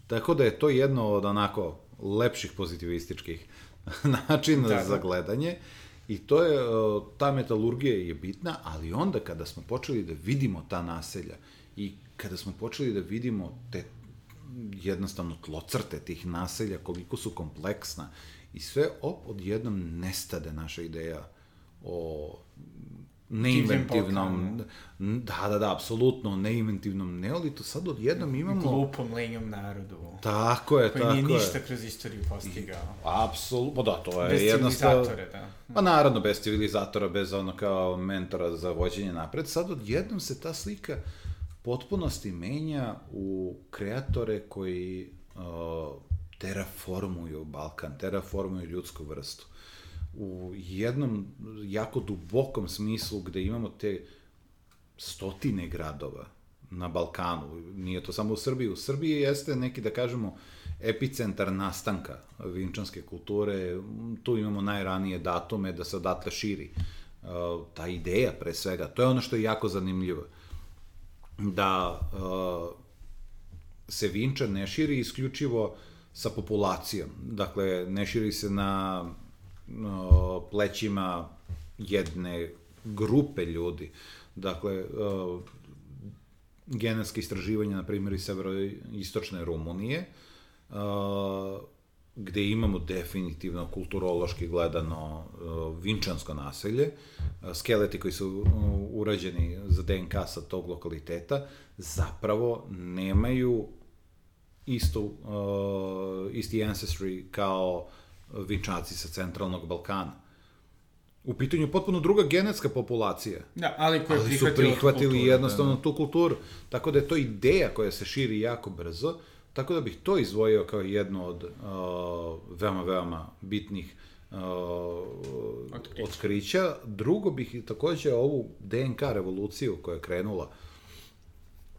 Tako 0.06 0.34
da 0.34 0.44
je 0.44 0.58
to 0.58 0.68
jedno 0.68 1.08
od 1.08 1.24
onako 1.24 1.78
lepših 2.02 2.52
pozitivističkih 2.56 3.46
načina 4.28 4.68
da, 4.68 4.84
za 4.84 4.98
gledanje. 4.98 5.56
I 6.08 6.18
to 6.18 6.42
je, 6.42 6.58
ta 7.18 7.32
metalurgija 7.32 7.94
je 7.94 8.14
bitna, 8.14 8.56
ali 8.64 8.92
onda 8.92 9.20
kada 9.20 9.46
smo 9.46 9.62
počeli 9.68 10.02
da 10.02 10.14
vidimo 10.24 10.66
ta 10.68 10.82
naselja 10.82 11.36
i 11.76 11.92
kada 12.16 12.36
smo 12.36 12.52
počeli 12.60 12.92
da 12.92 13.00
vidimo 13.00 13.58
te 13.72 13.84
jednostavno 14.82 15.36
tlocrte 15.44 16.00
tih 16.00 16.26
naselja, 16.26 16.78
koliko 16.78 17.16
su 17.16 17.30
kompleksna 17.30 18.10
i 18.54 18.60
sve 18.60 18.88
op, 19.02 19.18
odjednom 19.26 19.98
nestade 19.98 20.52
naša 20.52 20.82
ideja 20.82 21.28
o 21.84 22.38
neinventivnom, 23.32 24.62
da, 24.98 25.48
da, 25.48 25.58
da, 25.58 25.72
apsolutno 25.72 26.36
neinventivnom 26.36 27.20
neolitu, 27.20 27.64
sad 27.64 27.88
odjednom 27.88 28.34
imamo... 28.34 28.60
Glupom, 28.60 29.14
lenjom 29.14 29.50
narodu. 29.50 29.96
Tako 30.22 30.78
je, 30.78 30.92
tako 30.92 30.98
je. 30.98 31.10
Koji 31.10 31.22
nije 31.22 31.38
ništa 31.38 31.58
kroz 31.58 31.84
istoriju 31.84 32.20
postigao. 32.28 32.94
Apsolutno, 33.04 33.84
pa 33.84 33.90
da, 33.90 33.96
to 33.96 34.22
je 34.22 34.28
bez 34.28 34.42
jednostavno... 34.42 34.98
Bez 34.98 35.08
civilizatora, 35.08 35.46
da. 35.68 35.74
Pa 35.74 35.80
naravno, 35.80 36.20
bez 36.20 36.40
civilizatora, 36.40 37.08
bez 37.08 37.32
ono 37.32 37.56
kao 37.56 37.96
mentora 37.96 38.56
za 38.56 38.70
vođenje 38.70 39.12
napred, 39.12 39.48
sad 39.48 39.70
odjednom 39.70 40.20
se 40.20 40.40
ta 40.40 40.54
slika 40.54 40.96
potpunosti 41.62 42.32
menja 42.32 42.94
u 43.12 43.56
kreatore 43.70 44.40
koji 44.40 45.10
uh, 45.34 45.42
terraformuju 46.38 47.44
Balkan, 47.44 47.98
terraformuju 47.98 48.66
ljudsku 48.66 49.04
vrstu. 49.04 49.46
U 50.14 50.52
jednom 50.56 51.26
jako 51.64 52.00
dubokom 52.00 52.68
smislu 52.68 53.20
gde 53.20 53.42
imamo 53.42 53.68
te 53.68 54.00
stotine 54.98 55.68
gradova 55.68 56.26
na 56.70 56.88
Balkanu, 56.88 57.60
nije 57.74 58.02
to 58.02 58.12
samo 58.12 58.34
u 58.34 58.36
Srbiji, 58.36 58.68
u 58.68 58.76
Srbiji 58.76 59.20
jeste 59.20 59.56
neki, 59.56 59.80
da 59.80 59.90
kažemo, 59.90 60.36
epicentar 60.80 61.52
nastanka 61.52 62.18
vinčanske 62.44 63.02
kulture, 63.02 63.80
tu 64.22 64.38
imamo 64.38 64.60
najranije 64.60 65.18
datume 65.18 65.72
da 65.72 65.84
se 65.84 65.96
odatle 65.96 66.32
širi 66.32 66.70
uh, 67.22 67.28
ta 67.74 67.88
ideja 67.88 68.32
pre 68.40 68.54
svega, 68.54 68.88
to 68.88 69.02
je 69.02 69.08
ono 69.08 69.20
što 69.20 69.36
je 69.36 69.42
jako 69.42 69.68
zanimljivo. 69.68 70.24
Da 71.38 72.00
uh, 72.12 72.82
se 73.88 74.08
Vinča 74.08 74.46
ne 74.46 74.66
širi 74.66 74.98
isključivo 74.98 75.76
sa 76.12 76.30
populacijom. 76.30 77.10
Dakle, 77.22 77.86
ne 77.88 78.06
širi 78.06 78.32
se 78.32 78.50
na 78.50 79.04
plećima 80.50 81.28
jedne 81.78 82.50
grupe 82.84 83.44
ljudi. 83.44 83.90
Dakle, 84.34 84.84
uh, 84.84 85.40
genetske 86.66 87.20
istraživanja, 87.20 87.76
na 87.76 87.82
primjer, 87.82 88.12
iz 88.12 88.24
severoistočne 88.24 89.44
Rumunije, 89.44 90.06
uh, 90.70 90.76
gde 92.16 92.48
imamo 92.48 92.78
definitivno 92.78 93.68
kulturološki 93.68 94.48
gledano 94.48 95.24
uh, 95.24 95.82
vinčansko 95.82 96.34
naselje, 96.34 96.90
uh, 97.42 97.54
skeleti 97.54 98.00
koji 98.00 98.12
su 98.12 98.28
uh, 98.28 98.46
urađeni 98.90 99.58
za 99.68 99.82
DNK 99.82 100.14
sa 100.26 100.40
tog 100.40 100.68
lokaliteta, 100.68 101.46
zapravo 101.76 102.66
nemaju 102.70 103.68
isto, 104.66 105.00
isti 106.32 106.58
ancestry 106.58 107.24
kao 107.30 107.88
vinčaci 108.32 108.94
sa 108.94 109.08
centralnog 109.08 109.66
Balkana. 109.66 110.12
U 111.24 111.34
pitanju 111.34 111.62
je 111.62 111.72
potpuno 111.72 112.00
druga 112.00 112.22
genetska 112.22 112.68
populacija. 112.68 113.40
Da, 113.54 113.74
ali 113.78 114.04
koji 114.04 114.20
ali 114.20 114.38
su 114.38 114.46
prihvatili 114.56 115.10
kulturu, 115.10 115.26
jednostavno 115.26 115.74
da. 115.74 115.82
tu 115.82 115.94
kulturu. 115.94 116.36
Tako 116.68 116.90
da 116.90 116.98
je 116.98 117.08
to 117.08 117.16
ideja 117.16 117.74
koja 117.74 117.90
se 117.90 118.04
širi 118.04 118.40
jako 118.40 118.70
brzo, 118.70 119.18
Tako 119.52 119.74
da 119.74 119.80
bih 119.80 119.98
to 120.02 120.18
izvojio 120.18 120.64
kao 120.64 120.80
jedno 120.80 121.26
od 121.26 121.44
uh, 121.44 122.60
veoma, 122.60 122.82
veoma 122.82 123.26
bitnih 123.40 123.94
uh, 124.30 124.38
otkrića. 125.74 126.04
otkrića. 126.04 126.76
Drugo 126.84 127.30
bih 127.30 127.62
takođe 127.66 128.14
ovu 128.14 128.48
DNK 128.60 129.02
revoluciju 129.02 129.76
koja 129.82 129.94
je 129.94 130.00
krenula 130.00 130.50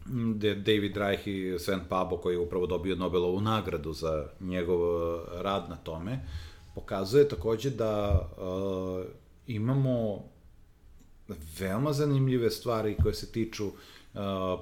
gde 0.06 0.56
David 0.56 0.97
Reich 0.97 1.28
i 1.28 1.60
Sven 1.60 1.80
Pabo, 1.89 2.18
koji 2.18 2.34
je 2.34 2.39
upravo 2.39 2.68
dobio 2.68 2.95
Nobelovu 2.95 3.41
nagradu 3.41 3.93
za 3.93 4.28
njegov 4.39 4.82
uh, 4.82 5.22
rad 5.41 5.70
na 5.70 5.76
tome, 5.76 6.20
pokazuje 6.76 7.30
takođe 7.30 7.70
da 7.70 8.22
uh, 8.38 9.06
imamo 9.47 10.24
veoma 11.60 11.93
zanimljive 11.93 12.49
stvari 12.49 12.95
koje 13.04 13.14
se 13.14 13.32
tiču 13.32 13.66
uh, 13.66 13.74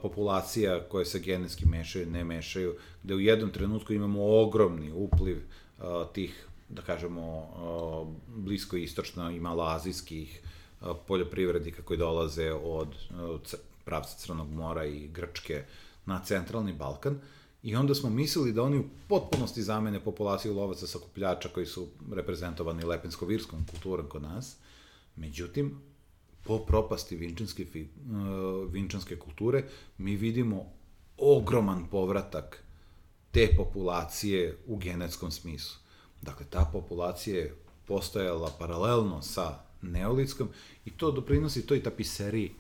populacija 0.02 0.80
koje 0.90 1.06
se 1.06 1.20
genetski 1.20 1.66
mešaju, 1.66 2.06
ne 2.06 2.24
mešaju, 2.24 2.76
gde 3.04 3.16
u 3.16 3.20
jednom 3.20 3.50
trenutku 3.50 3.94
imamo 3.94 4.42
ogromni 4.42 4.92
upliv 4.92 5.38
uh, 5.38 5.84
tih, 6.14 6.48
da 6.70 6.82
kažemo, 6.82 7.38
uh, 7.38 8.08
blisko-istočno 8.28 9.32
i 9.32 9.40
malazijskih 9.40 10.42
uh, 10.82 10.88
poljoprivrednika 11.08 11.82
koji 11.82 11.98
dolaze 11.98 12.52
od 12.52 12.88
uh, 12.88 13.42
pravca 13.86 14.18
Crnog 14.18 14.50
mora 14.50 14.86
i 14.86 15.08
Grčke 15.08 15.64
na 16.06 16.24
centralni 16.26 16.74
Balkan. 16.74 17.20
I 17.64 17.76
onda 17.76 17.96
smo 17.96 18.10
mislili 18.10 18.54
da 18.54 18.64
oni 18.64 18.78
u 18.78 18.86
potpunosti 19.08 19.64
zamene 19.64 20.00
populaciju 20.00 20.54
lovaca 20.54 20.88
sakupljača 20.88 21.50
koji 21.50 21.66
su 21.66 21.88
reprezentovani 22.12 22.84
lepensko-virskom 22.84 23.66
kulturom 23.72 24.10
kod 24.10 24.22
nas. 24.22 24.56
Međutim, 25.16 25.82
po 26.44 26.60
propasti 26.60 27.16
vinčanske, 27.16 27.66
vinčanske 28.70 29.20
kulture, 29.20 29.64
mi 29.98 30.16
vidimo 30.16 30.66
ogroman 31.18 31.88
povratak 31.92 32.64
te 33.32 33.50
populacije 33.58 34.58
u 34.68 34.78
genetskom 34.78 35.32
smislu. 35.32 35.78
Dakle, 36.22 36.46
ta 36.50 36.70
populacija 36.74 37.38
je 37.38 37.56
postojala 37.88 38.52
paralelno 38.60 39.22
sa 39.22 39.60
neolitskom 39.82 40.50
i 40.86 40.92
to 40.92 41.12
doprinosi 41.12 41.68
toj 41.68 41.84
tapiseriji 41.84 42.52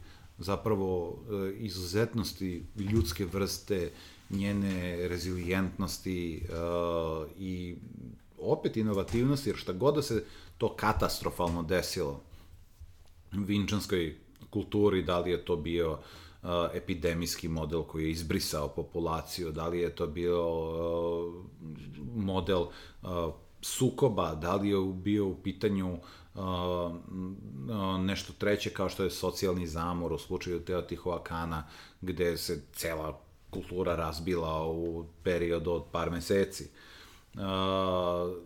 zapravo 0.43 1.07
uh, 1.07 1.15
izuzetnosti 1.57 2.63
ljudske 2.75 3.25
vrste, 3.25 3.91
njene 4.29 5.07
rezilijentnosti 5.07 6.43
uh, 6.43 7.31
i 7.39 7.75
opet 8.37 8.77
inovativnosti, 8.77 9.49
jer 9.49 9.57
šta 9.57 9.73
god 9.73 9.95
da 9.95 10.01
se 10.01 10.23
to 10.57 10.75
katastrofalno 10.75 11.63
desilo 11.63 12.21
vinčanskoj 13.31 14.15
kulturi, 14.49 15.03
da 15.03 15.19
li 15.19 15.31
je 15.31 15.45
to 15.45 15.55
bio 15.55 15.91
uh, 15.91 16.49
epidemijski 16.73 17.47
model 17.47 17.83
koji 17.83 18.03
je 18.03 18.11
izbrisao 18.11 18.67
populaciju, 18.67 19.51
da 19.51 19.67
li 19.67 19.79
je 19.79 19.95
to 19.95 20.07
bio 20.07 20.43
model 22.15 22.65
sukoba, 23.61 24.35
da 24.35 24.55
li 24.55 24.69
je 24.69 24.93
bio 24.93 25.27
u 25.27 25.35
pitanju 25.35 25.93
uh, 25.93 25.99
nešto 27.99 28.33
treće 28.33 28.69
kao 28.69 28.89
što 28.89 29.03
je 29.03 29.11
socijalni 29.11 29.67
zamor 29.67 30.13
u 30.13 30.17
slučaju 30.17 30.65
Teotihuacana, 30.65 31.67
gde 32.01 32.37
se 32.37 32.61
cela 32.73 33.21
kultura 33.49 33.95
razbila 33.95 34.67
u 34.67 35.05
periodu 35.23 35.71
od 35.71 35.83
par 35.91 36.11
meseci. 36.11 36.69
Uh, 37.33 37.41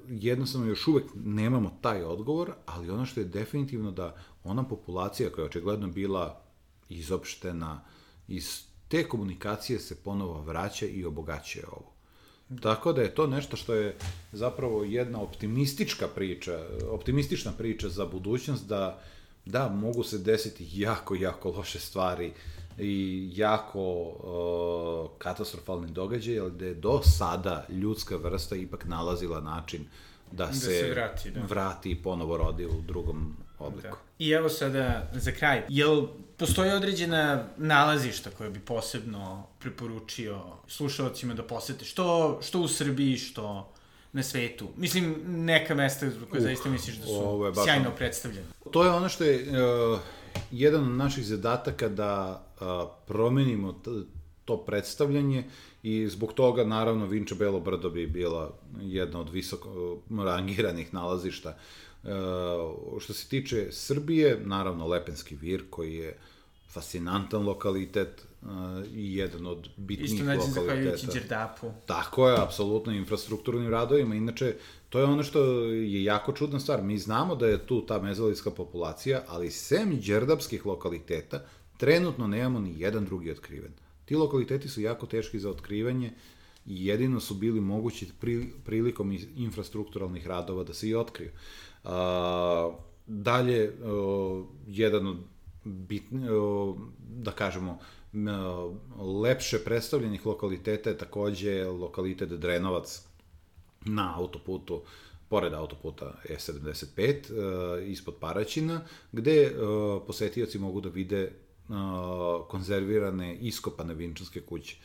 jednostavno 0.09 0.67
još 0.67 0.88
uvek 0.88 1.05
nemamo 1.15 1.77
taj 1.81 2.03
odgovor, 2.03 2.51
ali 2.65 2.89
ono 2.89 3.05
što 3.05 3.19
je 3.19 3.25
definitivno 3.25 3.91
da 3.91 4.15
ona 4.43 4.63
populacija 4.63 5.29
koja 5.29 5.43
je 5.43 5.47
očigledno 5.47 5.88
bila 5.88 6.41
izopštena 6.89 7.81
iz 8.27 8.63
te 8.88 9.07
komunikacije 9.07 9.79
se 9.79 10.03
ponovo 10.03 10.41
vraća 10.41 10.86
i 10.86 11.05
obogaćuje 11.05 11.65
ovo. 11.67 11.94
Tako 12.61 12.93
da 12.93 13.01
je 13.01 13.15
to 13.15 13.27
nešto 13.27 13.57
što 13.57 13.73
je 13.73 13.95
zapravo 14.31 14.83
jedna 14.83 15.21
optimistička 15.21 16.07
priča, 16.07 16.59
optimistična 16.89 17.51
priča 17.51 17.89
za 17.89 18.05
budućnost 18.05 18.67
da 18.67 18.99
da 19.45 19.69
mogu 19.69 20.03
se 20.03 20.17
desiti 20.17 20.67
jako 20.73 21.15
jako 21.15 21.51
loše 21.51 21.79
stvari 21.79 22.31
i 22.77 23.29
jako 23.35 23.81
uh, 23.81 25.17
katastrofalni 25.17 25.91
događaj, 25.91 26.39
ali 26.39 26.51
da 26.51 26.65
je 26.65 26.73
do 26.73 27.01
sada 27.03 27.65
ljudska 27.69 28.15
vrsta 28.15 28.55
ipak 28.55 28.85
nalazila 28.85 29.41
način 29.41 29.85
da, 30.31 30.45
da 30.45 30.53
se, 30.53 30.59
se 30.59 30.91
vrati, 30.91 31.31
da. 31.31 31.41
vrati 31.41 31.91
i 31.91 31.95
ponovo 31.95 32.37
rodi 32.37 32.65
u 32.65 32.81
drugom 32.87 33.35
obliku. 33.59 33.87
Da. 33.87 33.97
I 34.19 34.29
evo 34.29 34.49
sada, 34.49 35.09
za 35.13 35.31
kraj, 35.31 35.63
jel 35.69 36.07
postoje 36.38 36.75
određena 36.75 37.47
nalazišta 37.57 38.29
koje 38.29 38.49
bi 38.49 38.59
posebno 38.59 39.47
preporučio 39.59 40.41
slušalcima 40.67 41.33
da 41.33 41.43
posete, 41.43 41.86
što, 41.86 42.39
što 42.41 42.61
u 42.61 42.67
Srbiji, 42.67 43.17
što 43.17 43.71
na 44.11 44.23
svetu? 44.23 44.67
Mislim, 44.77 45.15
neka 45.27 45.75
mesta 45.75 46.05
koje 46.29 46.39
uh, 46.39 46.43
zaista 46.43 46.69
misliš 46.69 46.95
da 46.95 47.05
su 47.05 47.53
sjajno 47.63 47.91
predstavljene. 47.97 48.47
To 48.71 48.83
je 48.83 48.89
ono 48.89 49.09
što 49.09 49.23
je 49.23 49.47
uh, 49.49 49.99
jedan 50.51 50.83
od 50.83 50.97
naših 50.97 51.25
zadataka 51.25 51.89
da 51.89 52.43
uh, 52.61 52.67
promenimo 53.07 53.81
to 54.45 54.57
predstavljanje 54.57 55.43
i 55.83 56.07
zbog 56.07 56.33
toga 56.33 56.63
naravno 56.63 57.05
Vinče 57.05 57.36
Belo 57.36 57.59
Brdo 57.59 57.89
bi 57.89 58.07
bila 58.07 58.53
jedna 58.81 59.19
od 59.19 59.29
visoko 59.29 59.97
rangiranih 60.09 60.93
nalazišta 60.93 61.49
Uh, 61.49 61.84
što 62.99 63.14
se 63.14 63.28
tiče 63.28 63.68
Srbije, 63.72 64.39
naravno 64.45 64.88
Lepenski 64.88 65.36
vir 65.36 65.64
koji 65.70 65.93
je 65.93 66.18
fascinantan 66.70 67.45
lokalitet 67.45 68.26
uh, 68.41 68.49
i 68.93 69.16
jedan 69.16 69.47
od 69.47 69.70
bitnijih 69.78 70.14
Isto 70.14 70.26
lokaliteta. 70.26 70.49
Isto 70.49 70.62
zahvaljujući 70.62 71.08
Đerdapu. 71.08 71.72
Tako 71.86 72.30
je, 72.30 72.41
apsolutno, 72.41 72.91
infrastrukturnim 72.91 73.70
radovima. 73.70 74.16
Inače, 74.16 74.56
to 74.89 74.99
je 74.99 75.06
ono 75.06 75.24
što 75.24 75.43
je 75.66 76.03
jako 76.03 76.32
čudna 76.34 76.60
stvar. 76.60 76.84
Mi 76.84 76.97
znamo 76.97 77.36
da 77.36 77.47
je 77.47 77.68
tu 77.68 77.86
ta 77.86 78.01
mezoliska 78.01 78.51
populacija, 78.51 79.24
ali 79.28 79.51
sem 79.51 79.99
đerdapskih 79.99 80.66
lokaliteta, 80.66 81.45
trenutno 81.78 82.28
nemamo 82.28 82.60
ni 82.60 82.80
jedan 82.80 83.06
drugi 83.06 83.32
otkriven. 83.32 83.72
Ti 84.06 84.16
lokaliteti 84.16 84.70
su 84.70 84.82
jako 84.82 85.06
teški 85.06 85.39
za 85.39 85.49
otkrivanje 85.49 86.12
jedino 86.66 87.20
su 87.20 87.34
bili 87.34 87.61
mogući 87.61 88.07
prilikom 88.66 89.18
infrastrukturalnih 89.36 90.28
radova 90.28 90.63
da 90.63 90.74
se 90.74 90.89
i 90.89 90.95
otkriju. 90.95 91.32
A, 91.84 92.72
dalje, 93.07 93.74
jedan 94.68 95.07
od 95.07 95.18
bitni, 95.63 96.28
da 96.99 97.32
kažemo, 97.32 97.80
lepše 99.24 99.59
predstavljenih 99.59 100.26
lokaliteta 100.26 100.89
je 100.89 100.97
takođe 100.97 101.66
lokalitet 101.66 102.30
Drenovac 102.30 103.01
na 103.86 104.13
autoputu 104.18 104.82
pored 105.30 105.53
autoputa 105.53 106.13
E75, 106.30 107.32
uh, 107.32 107.88
ispod 107.88 108.16
Paraćina, 108.20 108.82
gde 109.11 109.51
uh, 109.51 110.01
posetioci 110.07 110.59
mogu 110.59 110.82
da 110.82 110.89
vide 110.89 111.32
uh, 111.70 111.76
konzervirane, 112.47 113.36
iskopane 113.36 113.93
vinčanske 113.93 114.41
kuće, 114.41 114.78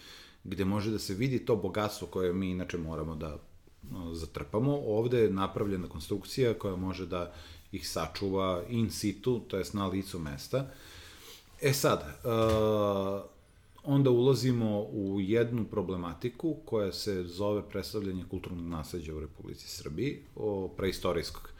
gde 0.44 0.64
može 0.64 0.90
da 0.90 0.98
se 0.98 1.14
vidi 1.14 1.38
to 1.38 1.56
bogatstvo 1.56 2.06
koje 2.06 2.32
mi 2.32 2.50
inače 2.50 2.78
moramo 2.78 3.14
da 3.14 3.38
zatrpamo. 4.12 4.80
Ovde 4.86 5.18
je 5.18 5.30
napravljena 5.30 5.88
konstrukcija 5.88 6.54
koja 6.54 6.76
može 6.76 7.06
da 7.06 7.32
ih 7.72 7.88
sačuva 7.88 8.62
in 8.68 8.90
situ, 8.90 9.40
to 9.48 9.56
jest 9.56 9.74
na 9.74 9.86
licu 9.86 10.18
mesta. 10.18 10.66
E 11.60 11.72
sad, 11.72 11.98
uh, 12.00 13.22
onda 13.84 14.10
ulazimo 14.10 14.80
u 14.80 15.20
jednu 15.20 15.64
problematiku 15.64 16.56
koja 16.64 16.92
se 16.92 17.24
zove 17.24 17.68
predstavljanje 17.68 18.24
kulturnog 18.30 18.66
nasledđa 18.66 19.14
u 19.14 19.20
Republici 19.20 19.68
Srbiji, 19.68 20.22
o 20.36 20.68
preistorijskog. 20.76 21.50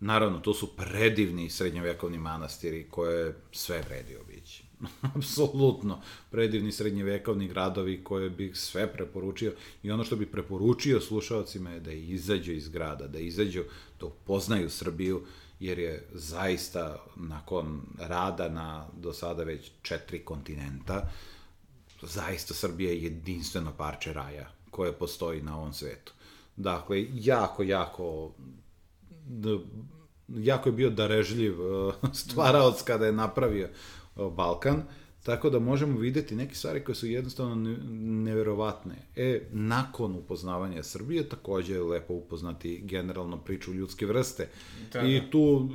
Naravno, 0.00 0.40
to 0.40 0.54
su 0.54 0.76
predivni 0.76 1.50
srednjovekovni 1.50 2.18
manastiri 2.18 2.86
koje 2.90 3.34
sve 3.52 3.82
vredi 3.88 4.16
obići. 4.16 4.65
apsolutno 5.16 6.00
predivni 6.30 6.72
srednjevekovni 6.72 7.48
gradovi 7.48 8.04
koje 8.04 8.30
bih 8.30 8.56
sve 8.56 8.92
preporučio 8.92 9.52
i 9.82 9.90
ono 9.90 10.04
što 10.04 10.16
bih 10.16 10.28
preporučio 10.32 11.00
slušalcima 11.00 11.70
je 11.70 11.80
da 11.80 11.92
izađu 11.92 12.52
iz 12.52 12.68
grada, 12.68 13.06
da 13.06 13.18
izađu, 13.18 13.64
da 14.00 14.06
upoznaju 14.06 14.70
Srbiju, 14.70 15.22
jer 15.60 15.78
je 15.78 16.08
zaista 16.12 17.04
nakon 17.16 17.82
rada 17.98 18.48
na 18.48 18.86
do 18.96 19.12
sada 19.12 19.44
već 19.44 19.70
četiri 19.82 20.24
kontinenta, 20.24 21.10
zaista 22.02 22.54
Srbija 22.54 22.90
je 22.90 23.02
jedinstveno 23.02 23.72
parče 23.76 24.12
raja 24.12 24.52
koje 24.70 24.92
postoji 24.92 25.42
na 25.42 25.58
ovom 25.58 25.72
svetu. 25.72 26.12
Dakle, 26.56 27.06
jako, 27.14 27.62
jako 27.62 28.34
jako 30.28 30.68
je 30.68 30.72
bio 30.72 30.90
darežljiv 30.90 31.54
stvaraoc 32.22 32.82
kada 32.82 33.06
je 33.06 33.12
napravio 33.12 33.68
Balkan, 34.16 34.82
tako 35.22 35.50
da 35.50 35.58
možemo 35.58 35.98
videti 35.98 36.36
neke 36.36 36.54
stvari 36.54 36.84
koje 36.84 36.96
su 36.96 37.06
jednostavno 37.06 37.76
neverovatne. 38.22 38.94
E, 39.16 39.48
nakon 39.52 40.14
upoznavanja 40.14 40.82
Srbije 40.82 41.28
takođe 41.28 41.74
je 41.74 41.82
lepo 41.82 42.14
upoznati 42.14 42.80
generalno 42.84 43.38
priču 43.38 43.74
ljudske 43.74 44.06
vrste. 44.06 44.48
Da, 44.92 45.00
I 45.00 45.20
da. 45.20 45.30
tu 45.30 45.70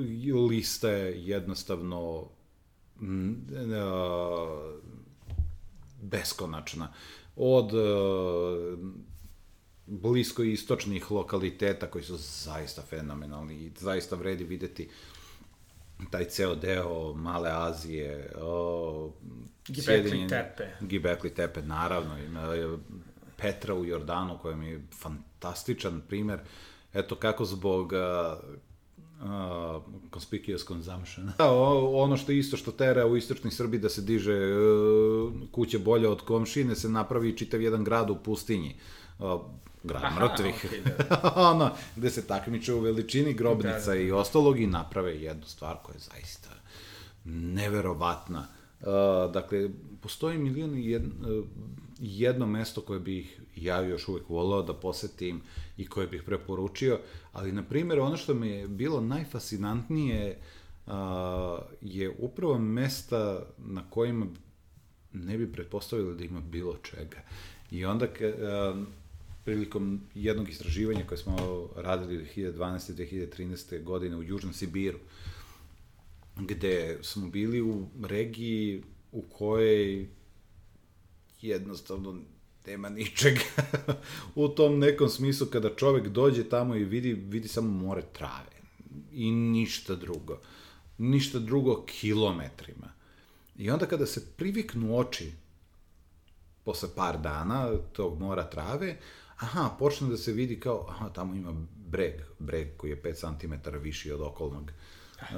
lista 0.50 0.90
je 0.90 1.28
jednostavno 1.28 2.30
m, 3.02 3.48
a, 3.76 4.74
beskonačna. 6.02 6.94
Od 7.36 7.72
a, 7.74 8.78
blisko 9.86 10.44
istočnih 10.44 11.12
lokaliteta 11.12 11.88
koji 11.88 12.04
su 12.04 12.18
zaista 12.18 12.82
fenomenalni 12.82 13.56
i 13.56 13.72
zaista 13.80 14.16
vredi 14.16 14.44
videti 14.44 14.90
taj 16.06 16.26
ceo 16.26 16.56
deo 16.56 17.14
Male 17.14 17.50
Azije, 17.54 18.32
o, 18.38 19.12
Gibekli 19.68 20.28
Tepe. 20.28 20.68
Gibekli 20.82 21.30
Tepe, 21.30 21.62
naravno. 21.62 22.18
Ima 22.18 22.42
je 22.42 22.78
Petra 23.38 23.76
u 23.76 23.86
Jordanu, 23.86 24.38
koja 24.42 24.56
mi 24.56 24.68
je 24.68 24.82
fantastičan 25.02 26.02
primer. 26.02 26.40
Eto 26.94 27.16
kako 27.16 27.46
zbog 27.46 27.92
uh, 27.92 28.50
uh, 29.22 29.82
conspicuous 30.14 30.66
consumption. 30.66 31.32
Da, 31.38 31.52
o- 31.54 31.92
ono 31.94 32.18
što 32.18 32.32
isto 32.32 32.58
što 32.58 32.72
tera 32.72 33.06
u 33.06 33.18
istočnoj 33.18 33.52
Srbiji 33.52 33.80
da 33.80 33.90
se 33.90 34.02
diže 34.02 34.34
uh, 34.34 35.34
kuće 35.52 35.80
bolje 35.80 36.08
od 36.08 36.22
komšine, 36.22 36.76
se 36.76 36.90
napravi 36.90 37.38
čitav 37.38 37.62
jedan 37.62 37.84
grad 37.84 38.10
u 38.10 38.16
pustinji. 38.16 38.76
Uh, 39.20 39.42
grad 39.84 40.04
Aha, 40.04 40.20
mrtvih. 40.20 40.56
okej, 40.66 40.82
ono, 41.52 41.72
gde 41.96 42.10
se 42.10 42.28
takmiče 42.28 42.74
u 42.74 42.80
veličini 42.80 43.34
grobnica 43.34 43.80
Da, 43.80 43.86
da, 43.86 43.92
da. 43.92 43.96
i 43.96 44.12
ostalog 44.12 44.60
i 44.60 44.68
naprave 44.68 45.22
jednu 45.22 45.46
stvar 45.46 45.78
koja 45.84 45.94
je 45.94 46.00
zaista 46.00 46.50
neverovatna. 47.26 48.48
Uh, 48.80 48.88
dakle, 49.34 49.70
postoji 50.02 50.38
milion 50.38 50.78
i 50.78 50.86
jed, 50.86 51.04
uh, 51.06 51.46
jedno 52.00 52.46
mesto 52.46 52.82
koje 52.82 53.00
bih 53.00 53.42
ja 53.56 53.82
još 53.82 54.08
uvek 54.08 54.30
volao 54.30 54.64
da 54.64 54.74
posetim 54.74 55.42
i 55.78 55.88
koje 55.88 56.08
bih 56.08 56.24
preporučio, 56.24 57.00
ali, 57.34 57.52
na 57.52 57.64
primjer, 57.64 58.00
ono 58.00 58.18
što 58.18 58.34
mi 58.34 58.48
je 58.48 58.68
bilo 58.68 59.02
najfascinantnije 59.02 60.40
uh, 60.88 60.94
je 61.82 62.16
upravo 62.20 62.58
mesta 62.60 63.46
na 63.58 63.90
kojima 63.90 64.26
ne 65.14 65.38
bi 65.38 65.52
pretpostavili 65.54 66.18
da 66.18 66.24
ima 66.24 66.40
bilo 66.40 66.78
čega. 66.84 67.18
I 67.72 67.86
onda, 67.86 68.06
uh, 68.06 68.78
prilikom 69.46 70.02
jednog 70.16 70.50
istraživanja 70.50 71.08
koje 71.08 71.18
smo 71.18 71.70
radili 71.76 72.26
2012. 72.36 72.94
2013. 72.94 73.84
godine 73.84 74.16
u 74.18 74.24
Južnom 74.24 74.54
Sibiru, 74.54 75.00
gde 76.38 77.00
smo 77.02 77.30
bili 77.30 77.62
u 77.62 77.88
regiji 78.04 78.84
u 79.12 79.22
kojoj 79.22 80.08
jednostavno 81.42 82.22
nema 82.68 82.90
ničega. 82.90 83.42
u 84.36 84.48
tom 84.48 84.80
nekom 84.80 85.10
smislu 85.10 85.48
kada 85.48 85.76
čovek 85.76 86.08
dođe 86.08 86.50
tamo 86.50 86.76
i 86.76 86.84
vidi, 86.84 87.14
vidi 87.14 87.48
samo 87.48 87.70
more 87.70 88.02
trave 88.14 88.62
i 89.12 89.32
ništa 89.32 89.96
drugo. 89.96 90.40
Ništa 90.98 91.40
drugo 91.40 91.86
kilometrima. 91.86 92.94
I 93.58 93.70
onda 93.70 93.86
kada 93.86 94.06
se 94.06 94.26
priviknu 94.38 94.98
oči 94.98 95.32
posle 96.64 96.90
par 96.96 97.22
dana 97.22 97.78
tog 97.94 98.20
mora 98.20 98.50
trave, 98.50 98.98
aha, 99.42 99.76
počne 99.80 100.10
da 100.10 100.18
se 100.18 100.32
vidi 100.32 100.60
kao, 100.60 100.86
aha, 100.90 101.10
tamo 101.10 101.36
ima 101.36 101.54
breg, 101.88 102.22
breg 102.40 102.78
koji 102.78 102.90
je 102.90 103.02
5 103.02 103.40
cm 103.40 103.78
viši 103.82 104.12
od 104.12 104.22
okolnog 104.22 104.72
uh, 105.22 105.36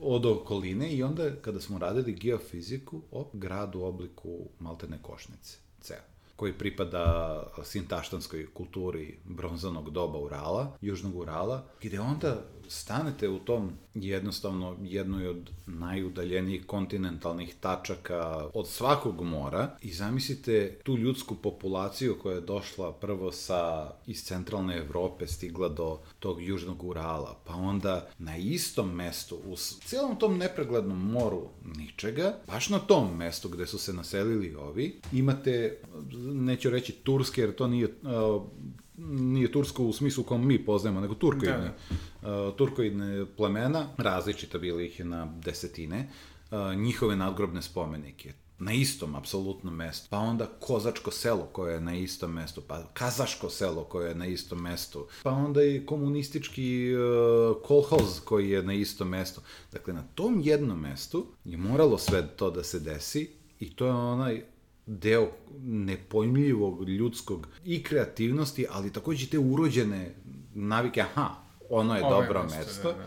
od 0.00 0.26
okoline 0.26 0.92
i 0.92 1.02
onda 1.02 1.30
kada 1.42 1.60
smo 1.60 1.78
radili 1.78 2.12
geofiziku, 2.12 3.02
op, 3.10 3.36
grad 3.36 3.74
u 3.74 3.84
obliku 3.84 4.48
maltene 4.60 4.98
košnice, 5.02 5.58
ceo 5.80 6.13
koji 6.36 6.52
pripada 6.52 7.42
sintaštanskoj 7.64 8.46
kulturi 8.54 9.18
bronzanog 9.24 9.90
doba 9.90 10.18
Urala, 10.18 10.76
južnog 10.80 11.16
Urala, 11.16 11.64
gde 11.82 12.00
onda 12.00 12.44
stanete 12.68 13.28
u 13.28 13.38
tom 13.38 13.70
jednostavno 13.94 14.76
jednoj 14.82 15.28
od 15.28 15.50
najudaljenijih 15.66 16.66
kontinentalnih 16.66 17.54
tačaka 17.60 18.48
od 18.54 18.68
svakog 18.68 19.22
mora 19.22 19.76
i 19.82 19.92
zamislite 19.92 20.78
tu 20.82 20.96
ljudsku 20.96 21.34
populaciju 21.34 22.16
koja 22.22 22.34
je 22.34 22.40
došla 22.40 22.92
prvo 22.92 23.32
sa 23.32 23.90
iz 24.06 24.24
centralne 24.24 24.76
Evrope 24.76 25.26
stigla 25.26 25.68
do 25.68 25.98
tog 26.18 26.42
južnog 26.42 26.84
Urala, 26.84 27.38
pa 27.44 27.54
onda 27.54 28.08
na 28.18 28.36
istom 28.36 28.94
mestu, 28.94 29.36
u 29.44 29.56
celom 29.84 30.16
tom 30.18 30.38
nepreglednom 30.38 31.10
moru 31.10 31.48
ničega, 31.76 32.36
baš 32.46 32.68
na 32.68 32.78
tom 32.78 33.16
mestu 33.16 33.48
gde 33.48 33.66
su 33.66 33.78
se 33.78 33.92
naselili 33.92 34.54
ovi, 34.54 35.00
imate, 35.12 35.80
neću 36.24 36.70
reći 36.70 36.92
turske, 36.92 37.40
jer 37.40 37.54
to 37.54 37.66
nije 37.66 37.86
uh, 37.86 38.42
nije 38.98 39.52
tursko 39.52 39.84
u 39.84 39.92
smislu 39.92 40.24
kom 40.24 40.46
mi 40.46 40.64
poznajemo, 40.64 41.00
nego 41.00 41.14
turkoidne, 41.14 41.74
da. 42.22 42.46
uh, 42.46 42.56
turkoidne 42.56 43.26
plemena, 43.36 43.88
različita 43.96 44.58
bili 44.58 44.86
ih 44.86 45.04
na 45.04 45.32
desetine, 45.44 46.08
uh, 46.50 46.74
njihove 46.74 47.16
nadgrobne 47.16 47.62
spomenike 47.62 48.32
na 48.58 48.72
istom 48.72 49.14
apsolutnom 49.14 49.74
mestu, 49.74 50.06
pa 50.10 50.18
onda 50.18 50.46
Kozačko 50.46 51.10
selo 51.10 51.48
koje 51.52 51.74
je 51.74 51.80
na 51.80 51.94
istom 51.94 52.32
mestu, 52.32 52.62
pa 52.68 52.82
Kazaško 52.92 53.50
selo 53.50 53.84
koje 53.84 54.08
je 54.08 54.14
na 54.14 54.26
istom 54.26 54.62
mestu, 54.62 55.06
pa 55.22 55.30
onda 55.30 55.64
i 55.64 55.86
komunistički 55.86 56.94
uh, 56.94 57.56
kolhoz 57.62 58.20
koji 58.24 58.50
je 58.50 58.62
na 58.62 58.72
istom 58.72 59.08
mestu. 59.08 59.40
Dakle, 59.72 59.94
na 59.94 60.02
tom 60.14 60.40
jednom 60.44 60.80
mestu 60.80 61.26
je 61.44 61.56
moralo 61.56 61.98
sve 61.98 62.28
to 62.36 62.50
da 62.50 62.64
se 62.64 62.80
desi 62.80 63.30
i 63.60 63.76
to 63.76 63.86
je 63.86 63.92
onaj 63.92 64.53
deo 64.86 65.28
nepojmljivog 65.62 66.88
ljudskog 66.88 67.48
i 67.64 67.82
kreativnosti, 67.82 68.66
ali 68.70 68.92
takođe 68.92 69.26
te 69.26 69.38
urođene 69.38 70.14
navike, 70.54 71.00
aha, 71.00 71.30
ono 71.70 71.96
je 71.96 72.04
Ovo 72.04 72.14
je 72.14 72.26
dobro 72.26 72.42
mesto, 72.42 72.58
mesto. 72.58 72.82
da, 72.82 72.98
da. 72.98 73.04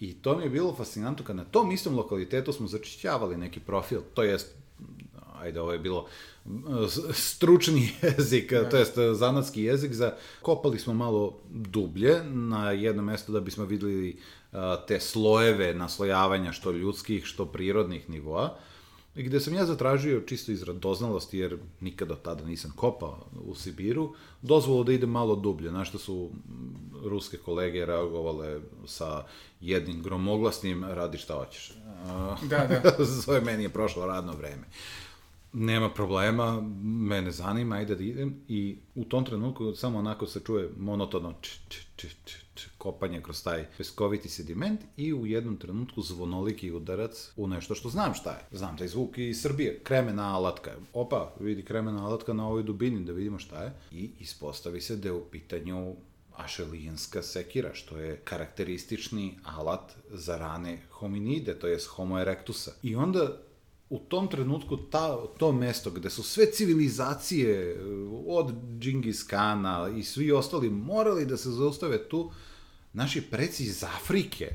I 0.00 0.14
to 0.14 0.36
mi 0.38 0.44
je 0.44 0.50
bilo 0.50 0.74
fascinantno 0.74 1.24
kad 1.24 1.36
na 1.36 1.44
tom 1.44 1.72
istom 1.72 1.96
lokalitetu 1.96 2.52
smo 2.52 2.66
začišćavali 2.66 3.36
neki 3.36 3.60
profil, 3.60 4.00
to 4.14 4.22
jest 4.22 4.54
ajde, 5.44 5.60
ovo 5.60 5.72
je 5.72 5.78
bilo 5.78 6.06
stručni 7.12 7.90
jezik, 8.02 8.50
da. 8.50 8.68
to 8.68 8.76
jest 8.76 8.94
zanatski 9.12 9.62
jezik, 9.62 9.92
za 9.92 10.14
kopali 10.42 10.78
smo 10.78 10.94
malo 10.94 11.38
dublje 11.50 12.24
na 12.24 12.70
jedno 12.70 13.02
mesto 13.02 13.32
da 13.32 13.40
bismo 13.40 13.64
videli 13.64 14.18
te 14.88 15.00
slojeve 15.00 15.74
naslojavanja 15.74 16.52
što 16.52 16.70
ljudskih, 16.70 17.24
što 17.24 17.46
prirodnih 17.46 18.10
nivoa. 18.10 18.56
Gde 19.22 19.40
sam 19.40 19.54
ja 19.54 19.66
zatražio 19.66 20.20
čisto 20.20 20.52
iz 20.52 20.62
radoznalosti, 20.62 21.38
jer 21.38 21.58
nikada 21.80 22.16
tada 22.16 22.44
nisam 22.44 22.72
kopao 22.76 23.26
u 23.46 23.54
Sibiru, 23.54 24.14
dozvolu 24.42 24.84
da 24.84 24.92
idem 24.92 25.10
malo 25.10 25.36
dublje, 25.36 25.72
na 25.72 25.84
što 25.84 25.98
su 25.98 26.30
ruske 27.04 27.36
kolege 27.36 27.86
reagovale 27.86 28.60
sa 28.86 29.24
jednim 29.60 30.02
gromoglasnim 30.02 30.84
radi 30.84 31.18
šta 31.18 31.34
hoćeš. 31.34 31.72
Da, 32.42 32.80
da. 32.82 33.04
Zove 33.04 33.40
meni 33.40 33.62
je 33.62 33.68
prošlo 33.68 34.06
radno 34.06 34.32
vreme. 34.32 34.64
Nema 35.52 35.90
problema, 35.90 36.60
mene 36.82 37.30
zanima, 37.30 37.76
ajde 37.76 37.94
da 37.94 38.04
idem 38.04 38.40
i 38.48 38.76
u 38.94 39.04
tom 39.04 39.24
trenutku 39.24 39.74
samo 39.74 39.98
onako 39.98 40.26
se 40.26 40.40
čuje 40.46 40.70
monotono 40.76 41.34
č, 41.40 41.50
č, 41.68 41.78
č, 41.96 42.08
č, 42.24 42.43
kopanje 42.84 43.22
kroz 43.22 43.42
taj 43.42 43.64
peskoviti 43.76 44.28
sediment 44.28 44.80
i 44.96 45.12
u 45.14 45.26
jednom 45.26 45.56
trenutku 45.56 46.02
zvonoliki 46.02 46.72
udarac 46.72 47.30
u 47.36 47.48
nešto 47.48 47.74
što 47.74 47.88
znam 47.88 48.14
šta 48.14 48.30
je. 48.30 48.58
Znam 48.58 48.76
taj 48.78 48.88
zvuk 48.88 49.18
iz 49.18 49.40
Srbije, 49.42 49.78
kremena 49.84 50.34
alatka. 50.36 50.70
Opa, 50.92 51.32
vidi 51.40 51.64
kremena 51.64 52.06
alatka 52.06 52.32
na 52.32 52.48
ovoj 52.48 52.62
dubini 52.62 53.04
da 53.04 53.12
vidimo 53.12 53.38
šta 53.38 53.62
je. 53.62 53.72
I 53.92 54.10
ispostavi 54.20 54.80
se 54.80 54.96
da 54.96 55.08
je 55.08 55.12
u 55.12 55.24
pitanju 55.30 55.94
ašelijanska 56.36 57.22
sekira, 57.22 57.74
što 57.74 57.98
je 57.98 58.20
karakteristični 58.24 59.38
alat 59.44 59.92
za 60.10 60.36
rane 60.36 60.78
hominide, 60.90 61.54
to 61.58 61.66
jest 61.66 61.86
homo 61.86 62.20
erectusa. 62.20 62.72
I 62.82 62.96
onda 62.96 63.38
u 63.90 63.98
tom 63.98 64.28
trenutku 64.28 64.76
ta, 64.76 65.18
to 65.38 65.52
mesto 65.52 65.90
gde 65.90 66.10
su 66.10 66.22
sve 66.22 66.46
civilizacije 66.46 67.70
eh, 67.70 67.76
od 68.26 68.52
Džingis 68.78 69.22
Kana 69.22 69.88
i 69.96 70.02
svi 70.02 70.32
ostali 70.32 70.70
morali 70.70 71.26
da 71.26 71.36
se 71.36 71.50
zaustave 71.50 72.08
tu, 72.08 72.30
naši 72.94 73.22
preci 73.22 73.64
iz 73.64 73.84
Afrike 73.84 74.50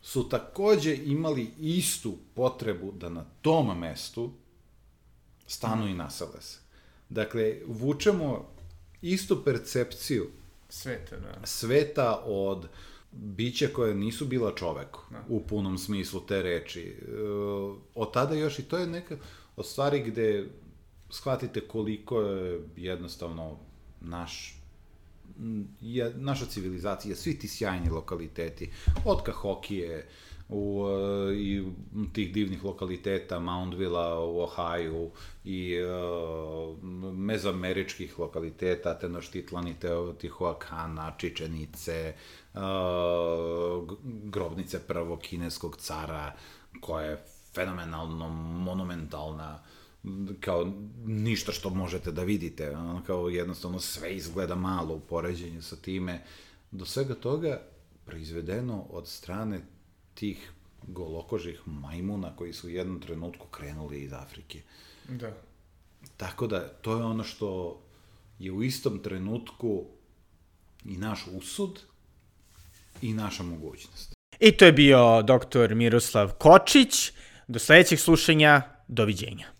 su 0.00 0.28
takođe 0.28 0.96
imali 0.96 1.50
istu 1.58 2.18
potrebu 2.34 2.92
da 2.92 3.08
na 3.08 3.24
tom 3.42 3.78
mestu 3.78 4.32
stanu 5.46 5.88
i 5.88 5.94
nasele 5.94 6.40
se. 6.40 6.58
Dakle, 7.08 7.56
vučemo 7.66 8.48
istu 9.02 9.44
percepciju 9.44 10.30
Sveta, 10.68 11.16
da. 11.16 11.46
sveta 11.46 12.22
od 12.24 12.68
bića 13.12 13.68
koje 13.72 13.94
nisu 13.94 14.26
bila 14.26 14.54
čoveku, 14.54 15.00
u 15.28 15.40
punom 15.40 15.78
smislu 15.78 16.20
te 16.20 16.42
reči. 16.42 16.80
E, 16.80 17.12
od 17.94 18.12
tada 18.12 18.34
još 18.34 18.58
i 18.58 18.62
to 18.62 18.78
je 18.78 18.86
neka 18.86 19.16
od 19.56 19.66
stvari 19.66 20.02
gde 20.02 20.48
shvatite 21.10 21.60
koliko 21.60 22.20
je 22.20 22.60
jednostavno 22.76 23.58
naš 24.00 24.55
je, 25.80 26.12
naša 26.16 26.46
civilizacija, 26.46 27.16
svi 27.16 27.38
ti 27.38 27.48
sjajni 27.48 27.90
lokaliteti, 27.90 28.70
od 29.04 29.22
Kahokije, 29.22 30.08
u, 30.48 30.86
e, 30.88 31.34
i 31.34 31.64
tih 32.12 32.32
divnih 32.32 32.64
lokaliteta, 32.64 33.38
Mountvilla 33.38 34.20
u 34.20 34.40
Ohio 34.40 35.10
i 35.44 35.78
uh, 35.82 36.82
mezameričkih 37.14 38.18
lokaliteta, 38.18 38.98
Tenoštitlani, 38.98 39.74
Teotihuacana, 39.80 41.12
Čičenice, 41.18 42.14
uh, 42.54 42.60
grobnice 44.04 44.80
prvog 44.86 45.20
kineskog 45.20 45.76
cara, 45.76 46.32
koja 46.80 47.06
je 47.06 47.24
fenomenalno 47.54 48.28
monumentalna, 48.64 49.58
kao 50.40 50.72
ništa 51.04 51.52
što 51.52 51.70
možete 51.70 52.12
da 52.12 52.22
vidite, 52.22 52.70
ono, 52.70 53.02
kao 53.06 53.28
jednostavno 53.28 53.80
sve 53.80 54.16
izgleda 54.16 54.54
malo 54.54 54.94
u 54.94 55.00
poređenju 55.00 55.62
sa 55.62 55.76
time, 55.76 56.22
do 56.70 56.84
svega 56.84 57.14
toga 57.14 57.62
proizvedeno 58.04 58.86
od 58.90 59.08
strane 59.08 59.60
tih 60.14 60.52
golokožih 60.86 61.60
majmuna 61.66 62.36
koji 62.36 62.52
su 62.52 62.66
u 62.66 62.70
jednom 62.70 63.00
trenutku 63.00 63.46
krenuli 63.46 64.02
iz 64.02 64.12
Afrike. 64.12 64.62
Da. 65.08 65.32
Tako 66.16 66.46
da, 66.46 66.68
to 66.68 66.96
je 66.96 67.04
ono 67.04 67.24
što 67.24 67.80
je 68.38 68.52
u 68.52 68.62
istom 68.62 68.98
trenutku 68.98 69.84
i 70.84 70.96
naš 70.96 71.24
usud 71.32 71.80
i 73.02 73.12
naša 73.12 73.42
mogućnost. 73.42 74.12
I 74.40 74.52
to 74.52 74.64
je 74.64 74.72
bio 74.72 75.22
doktor 75.22 75.74
Miroslav 75.74 76.32
Kočić. 76.38 77.12
Do 77.48 77.58
sledećeg 77.58 77.98
slušanja, 77.98 78.62
doviđenja. 78.88 79.55